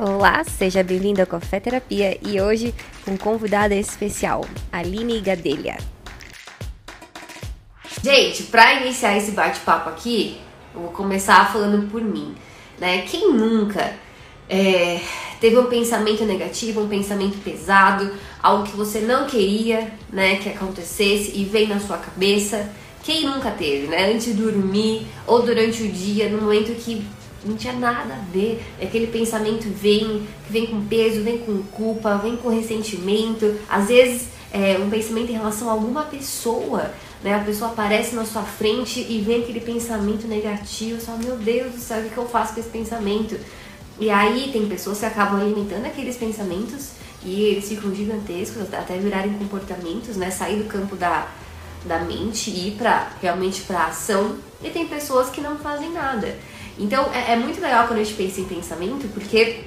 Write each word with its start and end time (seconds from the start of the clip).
Olá, 0.00 0.44
seja 0.44 0.84
bem-vindo 0.84 1.20
ao 1.20 1.26
Café 1.26 1.58
Terapia 1.58 2.16
e 2.24 2.40
hoje 2.40 2.72
com 3.04 3.18
convidada 3.18 3.74
especial, 3.74 4.44
Aline 4.70 5.20
Gadelha. 5.20 5.76
Gente, 8.00 8.44
para 8.44 8.80
iniciar 8.80 9.16
esse 9.16 9.32
bate-papo 9.32 9.88
aqui, 9.90 10.38
eu 10.72 10.82
vou 10.82 10.90
começar 10.92 11.52
falando 11.52 11.90
por 11.90 12.00
mim, 12.00 12.32
né? 12.78 13.02
Quem 13.10 13.32
nunca 13.32 13.92
é, 14.48 15.00
teve 15.40 15.58
um 15.58 15.66
pensamento 15.66 16.24
negativo, 16.24 16.80
um 16.80 16.88
pensamento 16.88 17.36
pesado, 17.38 18.08
algo 18.40 18.70
que 18.70 18.76
você 18.76 19.00
não 19.00 19.26
queria, 19.26 19.90
né, 20.12 20.36
que 20.36 20.48
acontecesse 20.48 21.32
e 21.34 21.44
vem 21.44 21.66
na 21.66 21.80
sua 21.80 21.98
cabeça? 21.98 22.70
Quem 23.02 23.26
nunca 23.26 23.50
teve, 23.50 23.88
né? 23.88 24.12
Antes 24.12 24.26
de 24.26 24.34
dormir 24.34 25.08
ou 25.26 25.42
durante 25.42 25.82
o 25.82 25.88
dia, 25.90 26.28
no 26.28 26.42
momento 26.42 26.72
que 26.76 27.04
não 27.44 27.56
tinha 27.56 27.72
nada 27.72 28.14
a 28.14 28.32
ver. 28.32 28.62
Aquele 28.80 29.06
pensamento 29.06 29.68
vem, 29.68 30.26
vem 30.48 30.66
com 30.66 30.84
peso, 30.86 31.22
vem 31.22 31.38
com 31.38 31.62
culpa, 31.64 32.16
vem 32.16 32.36
com 32.36 32.48
ressentimento. 32.48 33.56
Às 33.68 33.88
vezes 33.88 34.28
é, 34.52 34.78
um 34.78 34.88
pensamento 34.88 35.30
em 35.30 35.34
relação 35.34 35.68
a 35.68 35.72
alguma 35.72 36.02
pessoa, 36.04 36.90
né? 37.22 37.34
A 37.34 37.40
pessoa 37.40 37.70
aparece 37.70 38.14
na 38.14 38.24
sua 38.24 38.42
frente 38.42 39.00
e 39.00 39.20
vem 39.20 39.42
aquele 39.42 39.60
pensamento 39.60 40.26
negativo. 40.26 41.00
Você 41.00 41.06
fala, 41.06 41.18
meu 41.18 41.36
Deus 41.36 41.74
do 41.74 41.80
céu, 41.80 42.00
o 42.00 42.10
que 42.10 42.16
eu 42.16 42.28
faço 42.28 42.54
com 42.54 42.60
esse 42.60 42.68
pensamento? 42.68 43.38
E 44.00 44.10
aí 44.10 44.50
tem 44.52 44.68
pessoas 44.68 45.00
que 45.00 45.06
acabam 45.06 45.40
alimentando 45.40 45.84
aqueles 45.86 46.16
pensamentos 46.16 46.92
e 47.24 47.42
eles 47.42 47.68
ficam 47.68 47.92
gigantescos, 47.92 48.72
até 48.72 48.96
virarem 48.96 49.32
comportamentos, 49.34 50.16
né? 50.16 50.30
Sair 50.30 50.62
do 50.62 50.68
campo 50.68 50.94
da, 50.94 51.28
da 51.84 51.98
mente 52.00 52.50
e 52.50 52.68
ir 52.68 52.70
pra, 52.72 53.10
realmente 53.20 53.62
para 53.62 53.86
ação. 53.86 54.36
E 54.62 54.70
tem 54.70 54.86
pessoas 54.86 55.28
que 55.28 55.40
não 55.40 55.58
fazem 55.58 55.92
nada. 55.92 56.36
Então 56.78 57.10
é, 57.12 57.32
é, 57.32 57.36
muito 57.36 57.60
legal 57.60 57.86
quando 57.86 58.00
a 58.00 58.04
gente 58.04 58.16
pensa 58.16 58.40
em 58.40 58.44
pensamento, 58.44 59.08
porque. 59.12 59.64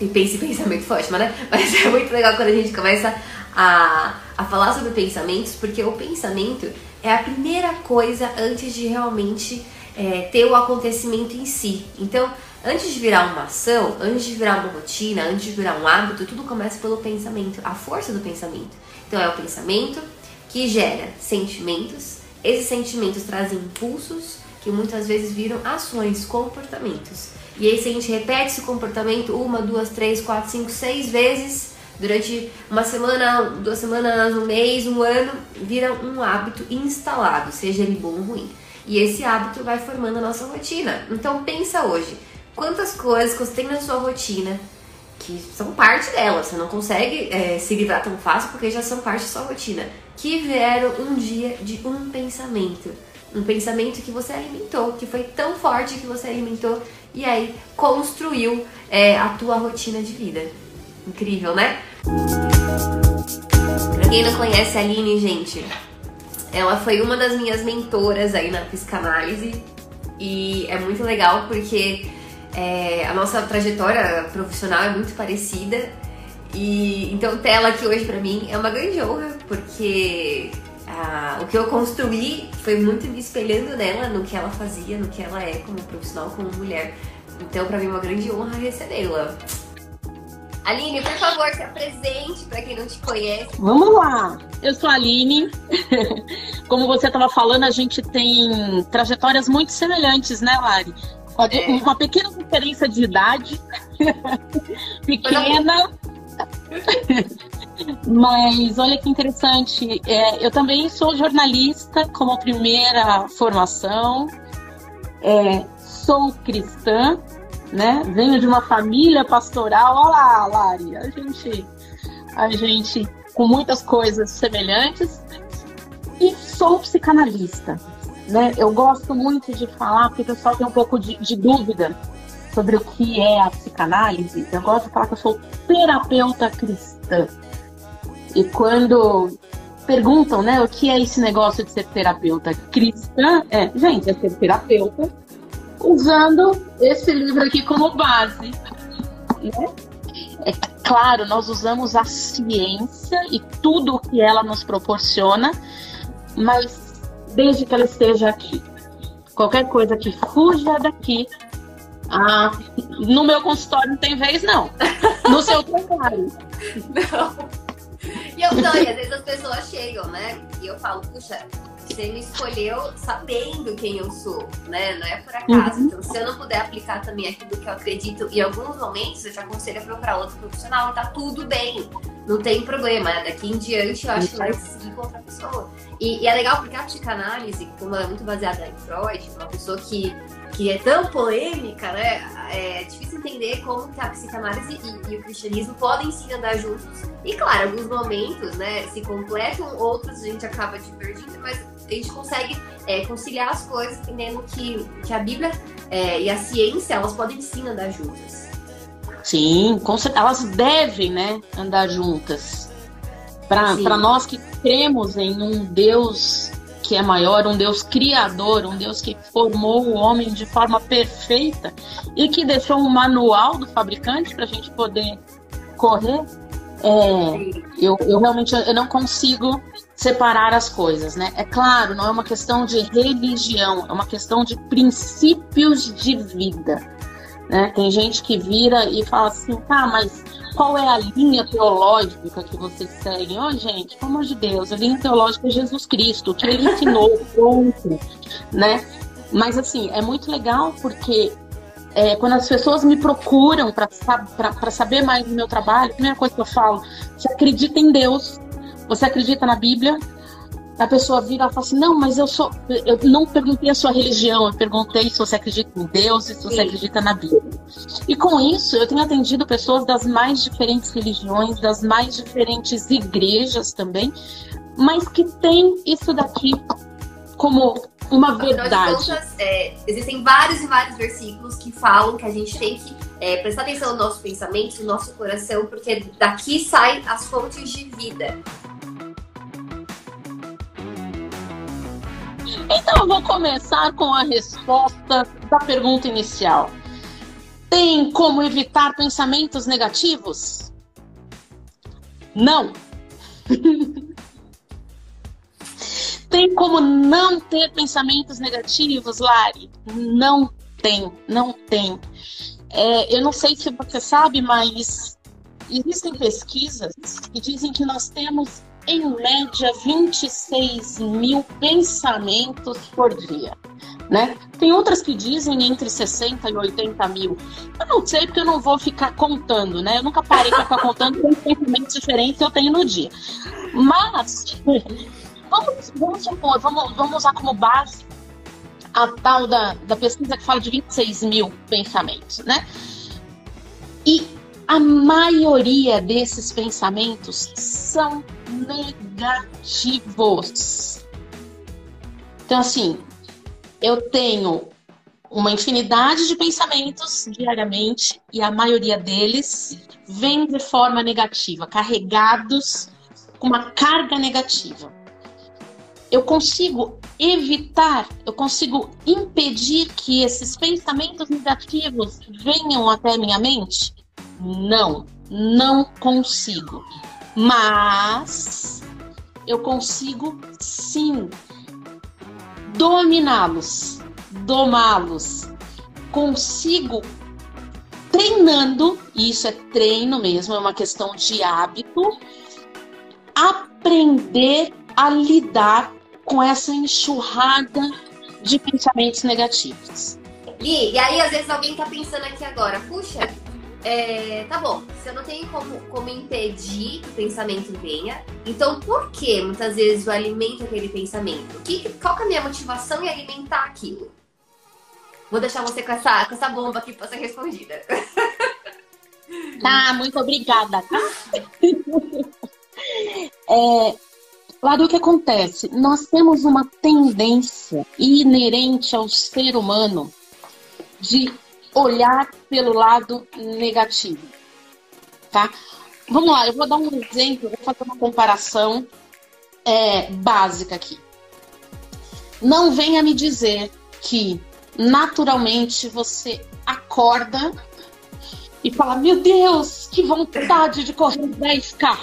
E 0.00 0.06
pensa 0.06 0.36
em 0.36 0.38
pensamento 0.48 0.84
foi 0.84 0.98
ótimo, 0.98 1.18
né? 1.18 1.34
Mas 1.50 1.74
é 1.74 1.88
muito 1.88 2.12
legal 2.12 2.36
quando 2.36 2.48
a 2.48 2.52
gente 2.52 2.72
começa 2.72 3.14
a, 3.54 4.14
a 4.36 4.44
falar 4.44 4.72
sobre 4.74 4.90
pensamentos, 4.90 5.54
porque 5.54 5.82
o 5.82 5.92
pensamento 5.92 6.70
é 7.02 7.12
a 7.12 7.18
primeira 7.18 7.74
coisa 7.84 8.30
antes 8.38 8.74
de 8.74 8.86
realmente 8.86 9.64
é, 9.96 10.28
ter 10.32 10.44
o 10.44 10.54
acontecimento 10.54 11.34
em 11.34 11.44
si. 11.44 11.84
Então, 11.98 12.30
antes 12.64 12.92
de 12.92 13.00
virar 13.00 13.32
uma 13.32 13.44
ação, 13.44 13.96
antes 14.00 14.24
de 14.24 14.34
virar 14.34 14.60
uma 14.60 14.72
rotina, 14.72 15.24
antes 15.24 15.44
de 15.44 15.50
virar 15.52 15.78
um 15.78 15.86
hábito, 15.86 16.26
tudo 16.26 16.44
começa 16.44 16.78
pelo 16.78 16.98
pensamento, 16.98 17.60
a 17.64 17.74
força 17.74 18.12
do 18.12 18.20
pensamento. 18.20 18.76
Então, 19.08 19.20
é 19.20 19.28
o 19.28 19.32
pensamento 19.32 20.00
que 20.48 20.68
gera 20.68 21.08
sentimentos, 21.18 22.18
esses 22.44 22.66
sentimentos 22.66 23.22
trazem 23.22 23.58
impulsos 23.58 24.41
que 24.62 24.70
muitas 24.70 25.08
vezes 25.08 25.32
viram 25.32 25.58
ações, 25.64 26.24
comportamentos. 26.24 27.30
E 27.58 27.66
aí, 27.68 27.82
se 27.82 27.88
a 27.88 27.92
gente 27.92 28.10
repete 28.10 28.46
esse 28.46 28.62
comportamento 28.62 29.34
uma, 29.34 29.60
duas, 29.60 29.88
três, 29.90 30.20
quatro, 30.20 30.50
cinco, 30.50 30.70
seis 30.70 31.08
vezes 31.08 31.72
durante 31.98 32.50
uma 32.70 32.82
semana, 32.82 33.42
duas 33.42 33.78
semanas, 33.78 34.34
um 34.34 34.46
mês, 34.46 34.86
um 34.86 35.02
ano, 35.02 35.32
vira 35.56 35.92
um 35.92 36.22
hábito 36.22 36.64
instalado, 36.70 37.52
seja 37.52 37.82
ele 37.82 37.96
bom 37.96 38.12
ou 38.12 38.22
ruim. 38.22 38.50
E 38.86 38.98
esse 38.98 39.22
hábito 39.22 39.62
vai 39.62 39.78
formando 39.78 40.18
a 40.18 40.20
nossa 40.20 40.46
rotina. 40.46 41.06
Então 41.10 41.44
pensa 41.44 41.84
hoje, 41.84 42.16
quantas 42.54 42.94
coisas 42.94 43.36
que 43.36 43.44
você 43.44 43.52
tem 43.52 43.66
na 43.66 43.80
sua 43.80 43.96
rotina 43.96 44.58
que 45.18 45.40
são 45.56 45.72
parte 45.72 46.10
dela, 46.10 46.42
você 46.42 46.56
não 46.56 46.66
consegue 46.66 47.28
é, 47.30 47.56
se 47.56 47.76
livrar 47.76 48.02
tão 48.02 48.18
fácil 48.18 48.50
porque 48.50 48.70
já 48.70 48.82
são 48.82 48.98
parte 48.98 49.22
da 49.22 49.28
sua 49.28 49.42
rotina, 49.42 49.86
que 50.16 50.40
vieram 50.40 50.94
um 51.00 51.14
dia 51.14 51.58
de 51.62 51.80
um 51.86 52.10
pensamento 52.10 52.92
um 53.34 53.42
pensamento 53.42 54.02
que 54.02 54.10
você 54.10 54.32
alimentou, 54.32 54.92
que 54.92 55.06
foi 55.06 55.22
tão 55.22 55.54
forte 55.54 55.94
que 55.94 56.06
você 56.06 56.28
alimentou 56.28 56.82
e 57.14 57.24
aí 57.24 57.54
construiu 57.76 58.66
é, 58.90 59.18
a 59.18 59.30
tua 59.30 59.56
rotina 59.56 60.02
de 60.02 60.12
vida. 60.12 60.42
Incrível, 61.06 61.54
né? 61.54 61.80
Pra 63.94 64.08
quem 64.08 64.22
não 64.22 64.34
conhece 64.36 64.78
a 64.78 64.80
Aline, 64.80 65.18
gente, 65.18 65.64
ela 66.52 66.76
foi 66.76 67.00
uma 67.00 67.16
das 67.16 67.32
minhas 67.40 67.62
mentoras 67.62 68.34
aí 68.34 68.50
na 68.50 68.60
psicanálise 68.60 69.62
e 70.18 70.66
é 70.68 70.78
muito 70.78 71.02
legal 71.02 71.46
porque 71.48 72.06
é, 72.54 73.06
a 73.06 73.14
nossa 73.14 73.42
trajetória 73.42 74.24
profissional 74.32 74.84
é 74.84 74.90
muito 74.90 75.14
parecida 75.14 75.90
e 76.54 77.12
então 77.12 77.38
ter 77.38 77.50
ela 77.50 77.68
aqui 77.68 77.86
hoje 77.86 78.04
pra 78.04 78.20
mim 78.20 78.46
é 78.50 78.58
uma 78.58 78.70
grande 78.70 79.00
honra 79.00 79.36
porque 79.48 80.50
ah, 80.94 81.38
o 81.42 81.46
que 81.46 81.56
eu 81.56 81.66
construí 81.68 82.50
foi 82.62 82.78
muito 82.78 83.06
me 83.06 83.20
espelhando 83.20 83.76
nela, 83.76 84.08
no 84.08 84.24
que 84.24 84.36
ela 84.36 84.50
fazia, 84.50 84.98
no 84.98 85.08
que 85.08 85.22
ela 85.22 85.42
é 85.42 85.54
como 85.58 85.80
profissional, 85.82 86.30
como 86.30 86.52
mulher. 86.52 86.94
Então, 87.40 87.66
para 87.66 87.78
mim, 87.78 87.86
é 87.86 87.88
uma 87.88 87.98
grande 87.98 88.30
honra 88.30 88.56
recebê-la. 88.58 89.36
Aline, 90.64 91.02
por 91.02 91.12
favor, 91.12 91.52
se 91.54 91.62
apresente 91.62 92.44
para 92.44 92.62
quem 92.62 92.76
não 92.76 92.86
te 92.86 92.98
conhece. 93.00 93.50
Vamos 93.58 93.94
lá. 93.94 94.38
Eu 94.62 94.74
sou 94.74 94.88
a 94.88 94.94
Aline. 94.94 95.50
Como 96.68 96.86
você 96.86 97.08
estava 97.08 97.28
falando, 97.28 97.64
a 97.64 97.70
gente 97.70 98.00
tem 98.00 98.84
trajetórias 98.90 99.48
muito 99.48 99.72
semelhantes, 99.72 100.40
né, 100.40 100.56
Lari? 100.60 100.94
É. 101.50 101.66
Uma 101.66 101.96
pequena 101.96 102.30
diferença 102.30 102.88
de 102.88 103.04
idade. 103.04 103.60
Pequena. 105.04 105.90
Mas 108.06 108.78
olha 108.78 108.98
que 108.98 109.08
interessante, 109.08 110.00
é, 110.06 110.44
eu 110.44 110.50
também 110.50 110.88
sou 110.88 111.16
jornalista 111.16 112.08
como 112.08 112.38
primeira 112.38 113.28
formação, 113.28 114.26
é, 115.22 115.64
sou 115.78 116.32
cristã, 116.44 117.18
né? 117.72 118.02
Venho 118.14 118.38
de 118.40 118.46
uma 118.46 118.60
família 118.62 119.24
pastoral. 119.24 119.96
Olha 119.96 120.10
lá, 120.10 120.46
Lari, 120.46 120.96
a 120.96 121.10
gente, 121.10 121.66
a 122.36 122.50
gente 122.50 123.08
com 123.34 123.46
muitas 123.46 123.82
coisas 123.82 124.30
semelhantes 124.30 125.22
e 126.20 126.34
sou 126.34 126.78
psicanalista. 126.78 127.78
Né? 128.28 128.52
Eu 128.56 128.72
gosto 128.72 129.14
muito 129.14 129.52
de 129.52 129.66
falar, 129.66 130.08
porque 130.08 130.22
o 130.22 130.26
pessoal 130.26 130.56
tem 130.56 130.66
um 130.66 130.70
pouco 130.70 130.98
de, 130.98 131.16
de 131.16 131.36
dúvida 131.36 131.96
sobre 132.54 132.76
o 132.76 132.80
que 132.80 133.20
é 133.20 133.40
a 133.40 133.50
psicanálise. 133.50 134.46
Eu 134.52 134.60
gosto 134.60 134.86
de 134.86 134.92
falar 134.92 135.06
que 135.06 135.14
eu 135.14 135.18
sou 135.18 135.40
terapeuta 135.66 136.50
cristã. 136.50 137.26
E 138.34 138.44
quando 138.44 139.38
perguntam, 139.86 140.42
né, 140.42 140.60
o 140.60 140.68
que 140.68 140.88
é 140.88 141.00
esse 141.00 141.20
negócio 141.20 141.64
de 141.64 141.70
ser 141.70 141.84
terapeuta 141.86 142.54
cristã, 142.70 143.42
é, 143.50 143.70
gente, 143.74 144.08
é 144.08 144.14
ser 144.14 144.34
terapeuta 144.36 145.10
usando 145.80 146.52
esse 146.80 147.12
livro 147.12 147.42
aqui 147.42 147.62
como 147.62 147.90
base. 147.90 148.52
Né? 149.42 149.66
É 150.44 150.52
claro, 150.84 151.26
nós 151.26 151.48
usamos 151.48 151.96
a 151.96 152.04
ciência 152.04 153.20
e 153.30 153.40
tudo 153.60 153.96
o 153.96 153.98
que 153.98 154.20
ela 154.20 154.42
nos 154.42 154.62
proporciona, 154.62 155.50
mas 156.36 157.02
desde 157.34 157.66
que 157.66 157.74
ela 157.74 157.84
esteja 157.84 158.28
aqui. 158.28 158.62
Qualquer 159.34 159.66
coisa 159.68 159.96
que 159.96 160.12
fuja 160.12 160.78
daqui, 160.78 161.26
ah, 162.10 162.50
no 163.00 163.24
meu 163.24 163.40
consultório 163.40 163.90
não 163.90 163.96
tem 163.96 164.16
vez, 164.16 164.42
não. 164.42 164.70
No 165.28 165.40
seu 165.42 165.62
trabalho. 165.62 166.30
Não. 167.10 167.61
E 168.36 168.42
eu 168.42 168.54
não, 168.54 168.74
e 168.74 168.88
às 168.88 168.96
vezes 168.96 169.12
as 169.12 169.22
pessoas 169.22 169.68
chegam, 169.68 170.06
né? 170.08 170.40
E 170.60 170.66
eu 170.66 170.78
falo, 170.78 171.00
puxa, 171.02 171.46
você 171.86 172.06
me 172.06 172.20
escolheu 172.20 172.92
sabendo 172.96 173.74
quem 173.76 173.98
eu 173.98 174.10
sou, 174.10 174.48
né? 174.68 174.94
Não 174.98 175.06
é 175.06 175.16
por 175.18 175.34
acaso. 175.34 175.80
Uhum. 175.80 175.86
Então, 175.86 176.02
se 176.02 176.16
eu 176.16 176.26
não 176.26 176.38
puder 176.38 176.60
aplicar 176.60 177.02
também 177.02 177.28
aquilo 177.28 177.50
que 177.50 177.66
eu 177.66 177.72
acredito, 177.72 178.28
em 178.30 178.40
alguns 178.40 178.76
momentos 178.76 179.24
eu 179.24 179.32
te 179.32 179.38
aconselho 179.38 179.80
a 179.80 179.84
procurar 179.84 180.16
outro 180.18 180.36
profissional 180.36 180.90
e 180.90 180.94
tá 180.94 181.06
tudo 181.06 181.46
bem. 181.46 181.88
Não 182.26 182.40
tem 182.40 182.62
problema. 182.62 183.10
Daqui 183.24 183.50
em 183.50 183.58
diante 183.58 184.06
eu 184.06 184.12
acho 184.12 184.28
que 184.28 184.36
vai 184.36 184.52
seguir 184.52 184.92
com 184.92 185.02
outra 185.02 185.18
pessoa. 185.20 185.70
E, 186.00 186.22
e, 186.22 186.26
é 186.26 186.34
legal 186.34 186.58
porque 186.58 186.76
a 186.76 186.82
psicanálise, 186.84 187.68
como 187.78 187.94
ela 187.94 188.04
é 188.04 188.06
muito 188.06 188.24
baseada 188.24 188.66
em 188.66 188.76
Freud, 188.76 189.30
uma 189.36 189.46
pessoa 189.46 189.78
que, 189.78 190.14
que 190.52 190.70
é 190.70 190.78
tão 190.78 191.06
polêmica, 191.06 191.92
né? 191.92 192.20
É 192.52 192.84
difícil 192.84 193.18
entender 193.18 193.62
como 193.62 193.88
que 193.92 194.00
a 194.00 194.10
psicanálise 194.10 194.78
e, 194.82 195.12
e 195.12 195.16
o 195.16 195.22
cristianismo 195.22 195.74
podem 195.74 196.10
sim 196.10 196.32
andar 196.32 196.56
juntos. 196.58 196.84
E 197.24 197.34
claro, 197.34 197.70
alguns 197.70 197.86
momentos, 197.86 198.56
né, 198.56 198.86
se 198.88 199.00
completam, 199.00 199.76
outros 199.78 200.22
a 200.22 200.26
gente 200.26 200.44
acaba 200.44 200.78
divergindo, 200.78 201.38
mas 201.40 201.64
a 201.86 201.90
gente 201.90 202.10
consegue 202.10 202.56
é, 202.86 203.06
conciliar 203.06 203.50
as 203.50 203.62
coisas 203.66 203.98
entendendo 204.00 204.42
que, 204.54 204.86
que 205.06 205.12
a 205.12 205.18
Bíblia 205.18 205.50
é, 205.90 206.20
e 206.20 206.28
a 206.28 206.36
ciência, 206.36 206.94
elas 206.94 207.14
podem 207.14 207.40
sim 207.40 207.66
andar 207.68 207.90
juntas. 207.90 208.50
Sim, 209.22 209.80
elas 210.14 210.44
devem, 210.44 211.10
né, 211.10 211.40
andar 211.56 211.88
juntas. 211.88 212.70
Para 213.48 213.96
nós 213.96 214.26
que 214.26 214.38
cremos 214.62 215.16
em 215.16 215.40
um 215.40 215.64
Deus 215.64 216.50
que 216.82 216.96
é 216.96 217.02
maior, 217.02 217.46
um 217.46 217.56
Deus 217.56 217.82
criador, 217.82 218.66
um 218.66 218.76
Deus 218.76 219.00
que 219.00 219.16
formou 219.32 219.86
o 219.86 219.94
homem 219.94 220.32
de 220.32 220.44
forma 220.44 220.80
perfeita 220.80 221.72
e 222.16 222.28
que 222.28 222.44
deixou 222.44 222.78
um 222.78 222.88
manual 222.88 223.56
do 223.56 223.66
fabricante 223.66 224.34
para 224.34 224.44
a 224.44 224.48
gente 224.48 224.70
poder 224.72 225.18
correr, 225.76 226.24
é, 226.82 227.60
eu, 227.80 227.96
eu 228.00 228.18
realmente 228.18 228.54
eu 228.54 228.74
não 228.74 228.86
consigo 228.86 229.62
separar 229.94 230.52
as 230.52 230.68
coisas, 230.68 231.14
né? 231.14 231.32
É 231.36 231.44
claro, 231.44 231.94
não 231.94 232.06
é 232.06 232.10
uma 232.10 232.24
questão 232.24 232.66
de 232.66 232.80
religião, 232.80 233.86
é 233.88 233.92
uma 233.92 234.06
questão 234.06 234.44
de 234.44 234.56
princípios 234.68 235.94
de 235.94 236.16
vida. 236.16 236.82
Né? 237.48 237.70
Tem 237.74 237.90
gente 237.90 238.22
que 238.22 238.36
vira 238.36 238.84
e 238.86 239.04
fala 239.04 239.28
assim, 239.28 239.54
tá, 239.68 239.86
mas 239.86 240.24
qual 240.54 240.76
é 240.76 240.86
a 240.86 240.98
linha 240.98 241.46
teológica 241.46 242.42
que 242.42 242.56
vocês 242.56 242.90
seguem? 243.02 243.38
Ó, 243.38 243.48
oh, 243.48 243.52
gente, 243.52 243.96
pelo 243.96 244.10
amor 244.10 244.24
de 244.24 244.34
Deus, 244.34 244.72
a 244.72 244.76
linha 244.76 244.98
teológica 244.98 245.48
é 245.48 245.50
Jesus 245.50 245.86
Cristo, 245.86 246.34
que 246.34 246.46
ele 246.46 246.68
ensinou, 246.68 247.10
pronto, 247.34 247.98
né? 248.52 248.84
Mas 249.32 249.56
assim, 249.56 249.88
é 249.90 250.02
muito 250.02 250.30
legal 250.30 250.74
porque 250.80 251.32
é, 251.94 252.16
quando 252.16 252.34
as 252.34 252.48
pessoas 252.48 252.84
me 252.84 252.96
procuram 252.96 253.72
para 253.72 254.70
saber 254.70 255.02
mais 255.02 255.24
do 255.24 255.34
meu 255.34 255.48
trabalho, 255.48 255.90
a 255.90 255.94
primeira 255.94 256.16
coisa 256.16 256.34
que 256.34 256.40
eu 256.40 256.46
falo, 256.46 256.82
você 257.16 257.32
acredita 257.32 257.78
em 257.78 257.92
Deus, 257.92 258.40
você 258.88 259.06
acredita 259.06 259.46
na 259.46 259.56
Bíblia, 259.56 259.98
a 260.82 260.86
pessoa 260.86 261.20
vira 261.20 261.46
e 261.46 261.52
fala 261.52 261.66
assim: 261.66 261.78
Não, 261.78 261.98
mas 261.98 262.18
eu 262.18 262.26
sou. 262.26 262.50
Eu 262.68 262.98
não 263.04 263.26
perguntei 263.26 263.70
a 263.70 263.74
sua 263.74 263.92
religião, 263.92 264.46
eu 264.46 264.54
perguntei 264.54 265.08
se 265.08 265.18
você 265.18 265.36
acredita 265.36 265.70
em 265.78 265.86
Deus 265.86 266.28
e 266.28 266.34
se 266.34 266.42
você 266.42 266.56
Sim. 266.56 266.62
acredita 266.62 267.00
na 267.00 267.14
Bíblia. 267.14 267.42
E 268.08 268.16
com 268.16 268.40
isso, 268.40 268.76
eu 268.76 268.86
tenho 268.86 269.00
atendido 269.00 269.46
pessoas 269.46 269.86
das 269.86 270.04
mais 270.04 270.42
diferentes 270.42 270.90
religiões, 270.90 271.60
das 271.60 271.82
mais 271.82 272.16
diferentes 272.16 272.90
igrejas 272.90 273.72
também, 273.72 274.12
mas 274.76 275.06
que 275.08 275.24
tem 275.24 275.82
isso 275.86 276.12
daqui 276.12 276.52
como 277.36 277.74
uma 278.10 278.36
verdade. 278.36 278.94
Contas, 278.94 279.34
é, 279.38 279.74
existem 279.86 280.22
vários 280.22 280.60
e 280.60 280.66
vários 280.66 280.96
versículos 280.96 281.56
que 281.56 281.72
falam 281.72 282.16
que 282.16 282.24
a 282.24 282.30
gente 282.30 282.58
tem 282.58 282.78
que 282.78 282.94
é, 283.20 283.38
prestar 283.38 283.62
atenção 283.62 283.92
no 283.92 283.98
nosso 283.98 284.20
pensamento, 284.20 284.80
no 284.80 284.86
nosso 284.86 285.12
coração, 285.14 285.66
porque 285.66 286.04
daqui 286.18 286.58
saem 286.64 287.02
as 287.06 287.26
fontes 287.26 287.70
de 287.70 287.84
vida. 287.84 288.38
Então 292.74 292.98
eu 293.00 293.06
vou 293.06 293.22
começar 293.22 293.92
com 293.92 294.14
a 294.14 294.22
resposta 294.22 295.26
da 295.50 295.58
pergunta 295.58 296.08
inicial. 296.08 296.70
Tem 297.68 298.10
como 298.12 298.42
evitar 298.42 298.94
pensamentos 298.94 299.66
negativos? 299.66 300.72
Não. 302.34 302.72
tem 306.30 306.54
como 306.54 306.80
não 306.80 307.38
ter 307.40 307.70
pensamentos 307.72 308.38
negativos, 308.38 309.18
Lari? 309.18 309.70
Não 309.94 310.50
tem, 310.80 311.12
não 311.28 311.52
tem. 311.52 312.00
É, 312.70 313.14
eu 313.14 313.22
não 313.22 313.32
sei 313.32 313.54
se 313.54 313.70
você 313.70 314.00
sabe, 314.00 314.40
mas 314.40 315.18
existem 315.70 316.14
pesquisas 316.14 316.92
que 317.32 317.40
dizem 317.40 317.72
que 317.72 317.84
nós 317.84 318.08
temos 318.08 318.62
em 318.86 319.14
média 319.16 319.72
26 319.84 320.98
mil 320.98 321.44
pensamentos 321.60 322.78
por 322.94 323.14
dia. 323.14 323.56
Né? 324.10 324.36
Tem 324.58 324.72
outras 324.72 325.00
que 325.00 325.14
dizem 325.14 325.62
entre 325.64 325.88
60 325.88 326.50
e 326.50 326.56
80 326.56 327.08
mil. 327.08 327.36
Eu 327.80 327.86
não 327.86 328.06
sei 328.06 328.26
porque 328.26 328.40
eu 328.40 328.44
não 328.44 328.60
vou 328.60 328.78
ficar 328.78 329.14
contando, 329.14 329.82
né? 329.82 329.98
Eu 329.98 330.02
nunca 330.02 330.22
parei 330.22 330.50
para 330.50 330.64
ficar 330.64 330.78
contando 330.78 331.20
quantos 331.20 331.42
pensamentos 331.42 331.94
diferentes 331.94 332.40
eu 332.40 332.50
tenho 332.50 332.72
no 332.72 332.84
dia. 332.84 333.08
Mas 333.72 334.62
vamos, 335.48 335.92
vamos 335.96 336.24
supor, 336.24 336.58
vamos, 336.60 336.94
vamos 336.94 337.16
usar 337.16 337.32
como 337.32 337.54
base 337.54 338.04
a 338.92 339.08
tal 339.08 339.46
da, 339.46 339.74
da 339.86 339.96
pesquisa 339.96 340.36
que 340.36 340.44
fala 340.44 340.60
de 340.60 340.70
26 340.70 341.22
mil 341.22 341.52
pensamentos, 341.68 342.38
né? 342.40 342.66
E 344.04 344.26
a 344.66 344.78
maioria 344.78 346.00
desses 346.00 346.52
pensamentos 346.52 347.52
são 347.54 348.22
negativos. 348.52 350.32
Então, 352.44 352.60
assim, 352.60 352.98
eu 353.80 354.10
tenho 354.10 354.68
uma 355.30 355.50
infinidade 355.50 356.28
de 356.28 356.36
pensamentos 356.36 357.26
diariamente 357.30 358.20
e 358.32 358.42
a 358.42 358.50
maioria 358.50 358.98
deles 358.98 359.78
vem 360.06 360.46
de 360.46 360.58
forma 360.58 361.02
negativa, 361.02 361.66
carregados 361.66 362.88
com 363.38 363.46
uma 363.46 363.70
carga 363.70 364.18
negativa. 364.18 364.92
Eu 366.10 366.22
consigo 366.22 366.98
evitar, 367.18 368.06
eu 368.26 368.34
consigo 368.34 368.90
impedir 369.06 369.88
que 369.94 370.22
esses 370.22 370.56
pensamentos 370.56 371.30
negativos 371.30 372.20
venham 372.28 372.90
até 372.90 373.16
minha 373.16 373.38
mente? 373.38 373.94
Não, 374.38 375.06
não 375.30 375.84
consigo. 375.98 376.84
Mas 377.34 378.82
eu 379.46 379.58
consigo 379.60 380.38
sim 380.60 381.28
dominá-los, 382.76 384.00
domá-los. 384.30 385.48
Consigo 386.10 387.02
treinando, 388.10 388.98
e 389.14 389.30
isso 389.30 389.48
é 389.48 389.52
treino 389.52 390.20
mesmo, 390.20 390.54
é 390.54 390.58
uma 390.58 390.74
questão 390.74 391.16
de 391.16 391.42
hábito, 391.42 392.18
aprender 393.34 394.74
a 394.94 395.08
lidar 395.08 395.92
com 396.24 396.42
essa 396.42 396.72
enxurrada 396.72 397.90
de 398.42 398.58
pensamentos 398.58 399.22
negativos. 399.22 400.18
E, 400.60 400.92
e 400.92 400.98
aí, 400.98 401.20
às 401.20 401.30
vezes, 401.30 401.48
alguém 401.48 401.74
tá 401.74 401.86
pensando 401.86 402.24
aqui 402.24 402.44
agora, 402.44 402.78
puxa, 402.80 403.28
é, 403.84 404.44
tá 404.48 404.58
bom, 404.58 404.82
se 405.02 405.08
eu 405.08 405.14
não 405.14 405.24
tenho 405.24 405.48
como, 405.48 405.80
como 405.88 406.08
impedir 406.08 407.00
que 407.00 407.08
o 407.08 407.12
pensamento 407.14 407.72
venha, 407.80 408.24
então 408.46 408.78
por 408.80 409.10
que 409.10 409.42
muitas 409.42 409.74
vezes 409.74 410.06
eu 410.06 410.12
alimento 410.12 410.62
aquele 410.64 410.88
pensamento? 410.88 411.60
Que, 411.62 411.88
qual 412.00 412.14
que 412.16 412.22
é 412.22 412.24
a 412.24 412.28
minha 412.28 412.40
motivação 412.42 413.02
em 413.02 413.08
alimentar 413.08 413.64
aquilo? 413.64 414.10
Vou 415.30 415.40
deixar 415.40 415.62
você 415.62 415.82
com 415.82 415.92
essa, 415.92 416.26
com 416.26 416.34
essa 416.34 416.48
bomba 416.50 416.78
aqui 416.78 416.92
para 416.92 417.08
ser 417.08 417.16
respondida. 417.16 417.82
Tá, 419.60 419.94
muito 419.98 420.18
obrigada, 420.18 420.82
tá? 420.82 421.00
é, 423.50 423.96
lá 424.62 424.76
do 424.76 424.88
que 424.88 424.96
acontece, 424.96 425.68
nós 425.72 426.06
temos 426.06 426.44
uma 426.44 426.64
tendência 426.80 427.84
inerente 427.98 428.94
ao 428.94 429.08
ser 429.08 429.56
humano 429.56 430.12
de 431.00 431.32
olhar 431.74 432.30
pelo 432.48 432.72
lado 432.72 433.26
negativo, 433.36 434.26
tá? 435.30 435.50
Vamos 436.08 436.30
lá, 436.30 436.46
eu 436.46 436.52
vou 436.52 436.66
dar 436.66 436.76
um 436.76 436.88
exemplo, 436.88 437.48
vou 437.48 437.58
fazer 437.62 437.84
uma 437.84 437.96
comparação 437.96 438.86
é, 439.64 440.10
básica 440.10 440.74
aqui. 440.74 440.98
Não 442.40 442.72
venha 442.72 443.02
me 443.02 443.14
dizer 443.14 443.70
que 444.00 444.40
naturalmente 444.76 445.88
você 445.88 446.44
acorda 446.66 447.52
e 448.64 448.72
fala: 448.72 448.96
Meu 448.96 449.20
Deus, 449.20 449.88
que 449.90 450.02
vontade 450.02 450.84
de 450.84 450.92
correr 450.92 451.18
10K. 451.18 451.98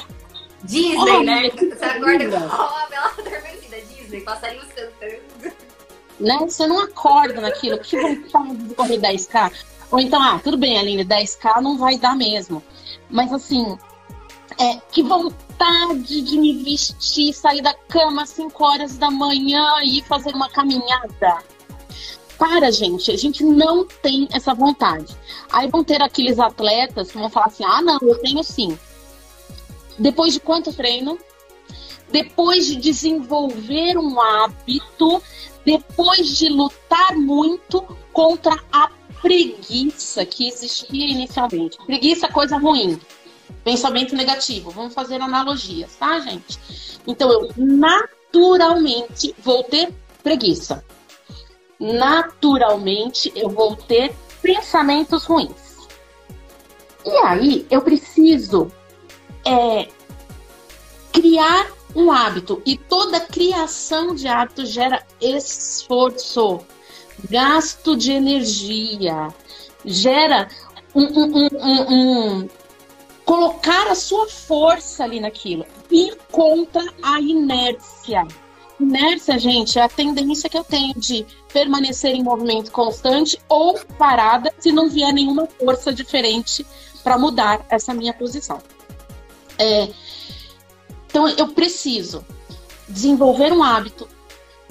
Disney, 0.63 0.97
oh, 0.97 1.23
né? 1.23 1.49
Você 1.49 1.85
acorda 1.85 2.29
com 2.29 2.55
a 2.55 2.87
bela 2.89 3.13
adormecida. 3.17 3.81
Disney, 3.81 4.21
passarinhos 4.21 4.67
cantando 4.67 5.28
né? 6.19 6.37
Você 6.41 6.67
não 6.67 6.79
acorda 6.79 7.41
naquilo, 7.41 7.77
que 7.79 7.99
vontade 7.99 8.57
de 8.57 8.75
correr 8.75 8.97
10K. 8.97 9.51
Ou 9.91 9.99
então, 9.99 10.21
ah, 10.21 10.39
tudo 10.43 10.57
bem, 10.57 10.77
Aline, 10.77 11.03
10K 11.03 11.61
não 11.61 11.77
vai 11.77 11.97
dar 11.97 12.15
mesmo. 12.15 12.61
Mas 13.09 13.31
assim, 13.33 13.77
é, 14.57 14.75
que 14.91 15.01
vontade 15.01 16.21
de 16.21 16.37
me 16.37 16.63
vestir, 16.63 17.33
sair 17.33 17.61
da 17.61 17.73
cama 17.73 18.23
às 18.23 18.29
5 18.29 18.63
horas 18.63 18.97
da 18.97 19.09
manhã 19.09 19.65
e 19.83 20.01
fazer 20.03 20.33
uma 20.35 20.49
caminhada. 20.49 21.43
Para, 22.37 22.71
gente, 22.71 23.11
a 23.11 23.17
gente 23.17 23.43
não 23.43 23.85
tem 23.85 24.27
essa 24.31 24.53
vontade. 24.53 25.15
Aí 25.51 25.67
vão 25.67 25.83
ter 25.83 26.01
aqueles 26.01 26.39
atletas 26.39 27.11
que 27.11 27.17
vão 27.17 27.29
falar 27.29 27.47
assim: 27.47 27.65
ah, 27.65 27.81
não, 27.81 27.97
eu 28.01 28.17
tenho 28.21 28.41
sim. 28.43 28.77
Depois 29.97 30.33
de 30.33 30.39
quanto 30.39 30.71
treino? 30.71 31.19
Depois 32.11 32.65
de 32.65 32.75
desenvolver 32.75 33.97
um 33.97 34.19
hábito 34.19 35.21
depois 35.65 36.37
de 36.37 36.49
lutar 36.49 37.15
muito 37.15 37.81
contra 38.11 38.57
a 38.71 38.89
preguiça 39.21 40.25
que 40.25 40.47
existia 40.47 41.07
inicialmente. 41.07 41.77
Preguiça 41.85 42.25
é 42.25 42.31
coisa 42.31 42.57
ruim. 42.57 42.99
Pensamento 43.63 44.15
negativo. 44.15 44.71
Vamos 44.71 44.93
fazer 44.93 45.21
analogias, 45.21 45.95
tá, 45.95 46.19
gente? 46.19 46.99
Então 47.05 47.31
eu 47.31 47.51
naturalmente 47.55 49.35
vou 49.39 49.63
ter 49.63 49.93
preguiça. 50.23 50.83
Naturalmente 51.79 53.31
eu 53.35 53.49
vou 53.49 53.75
ter 53.75 54.15
pensamentos 54.41 55.25
ruins. 55.25 55.87
E 57.05 57.11
aí 57.25 57.67
eu 57.69 57.81
preciso 57.81 58.71
é, 59.45 59.87
criar 61.11 61.67
um 61.95 62.11
hábito. 62.11 62.61
E 62.65 62.77
toda 62.77 63.19
criação 63.19 64.15
de 64.15 64.27
hábito 64.27 64.65
gera 64.65 65.05
esforço, 65.21 66.61
gasto 67.29 67.95
de 67.95 68.11
energia, 68.11 69.33
gera 69.85 70.47
um, 70.93 71.03
um, 71.03 71.47
um, 71.51 71.93
um 71.93 72.49
colocar 73.25 73.87
a 73.87 73.95
sua 73.95 74.27
força 74.27 75.03
ali 75.03 75.19
naquilo. 75.19 75.65
Ir 75.91 76.17
contra 76.31 76.83
a 77.01 77.19
inércia. 77.19 78.27
inércia, 78.79 79.37
gente, 79.37 79.77
é 79.77 79.83
a 79.83 79.89
tendência 79.89 80.49
que 80.49 80.57
eu 80.57 80.63
tenho 80.63 80.95
de 80.95 81.25
permanecer 81.53 82.15
em 82.15 82.23
movimento 82.23 82.71
constante 82.71 83.37
ou 83.47 83.79
parada 83.97 84.51
se 84.57 84.71
não 84.71 84.89
vier 84.89 85.13
nenhuma 85.13 85.45
força 85.45 85.93
diferente 85.93 86.65
para 87.03 87.17
mudar 87.17 87.65
essa 87.69 87.93
minha 87.93 88.13
posição. 88.13 88.59
É, 89.57 89.89
então, 91.19 91.27
eu 91.27 91.47
preciso 91.49 92.25
desenvolver 92.87 93.51
um 93.51 93.61
hábito, 93.61 94.07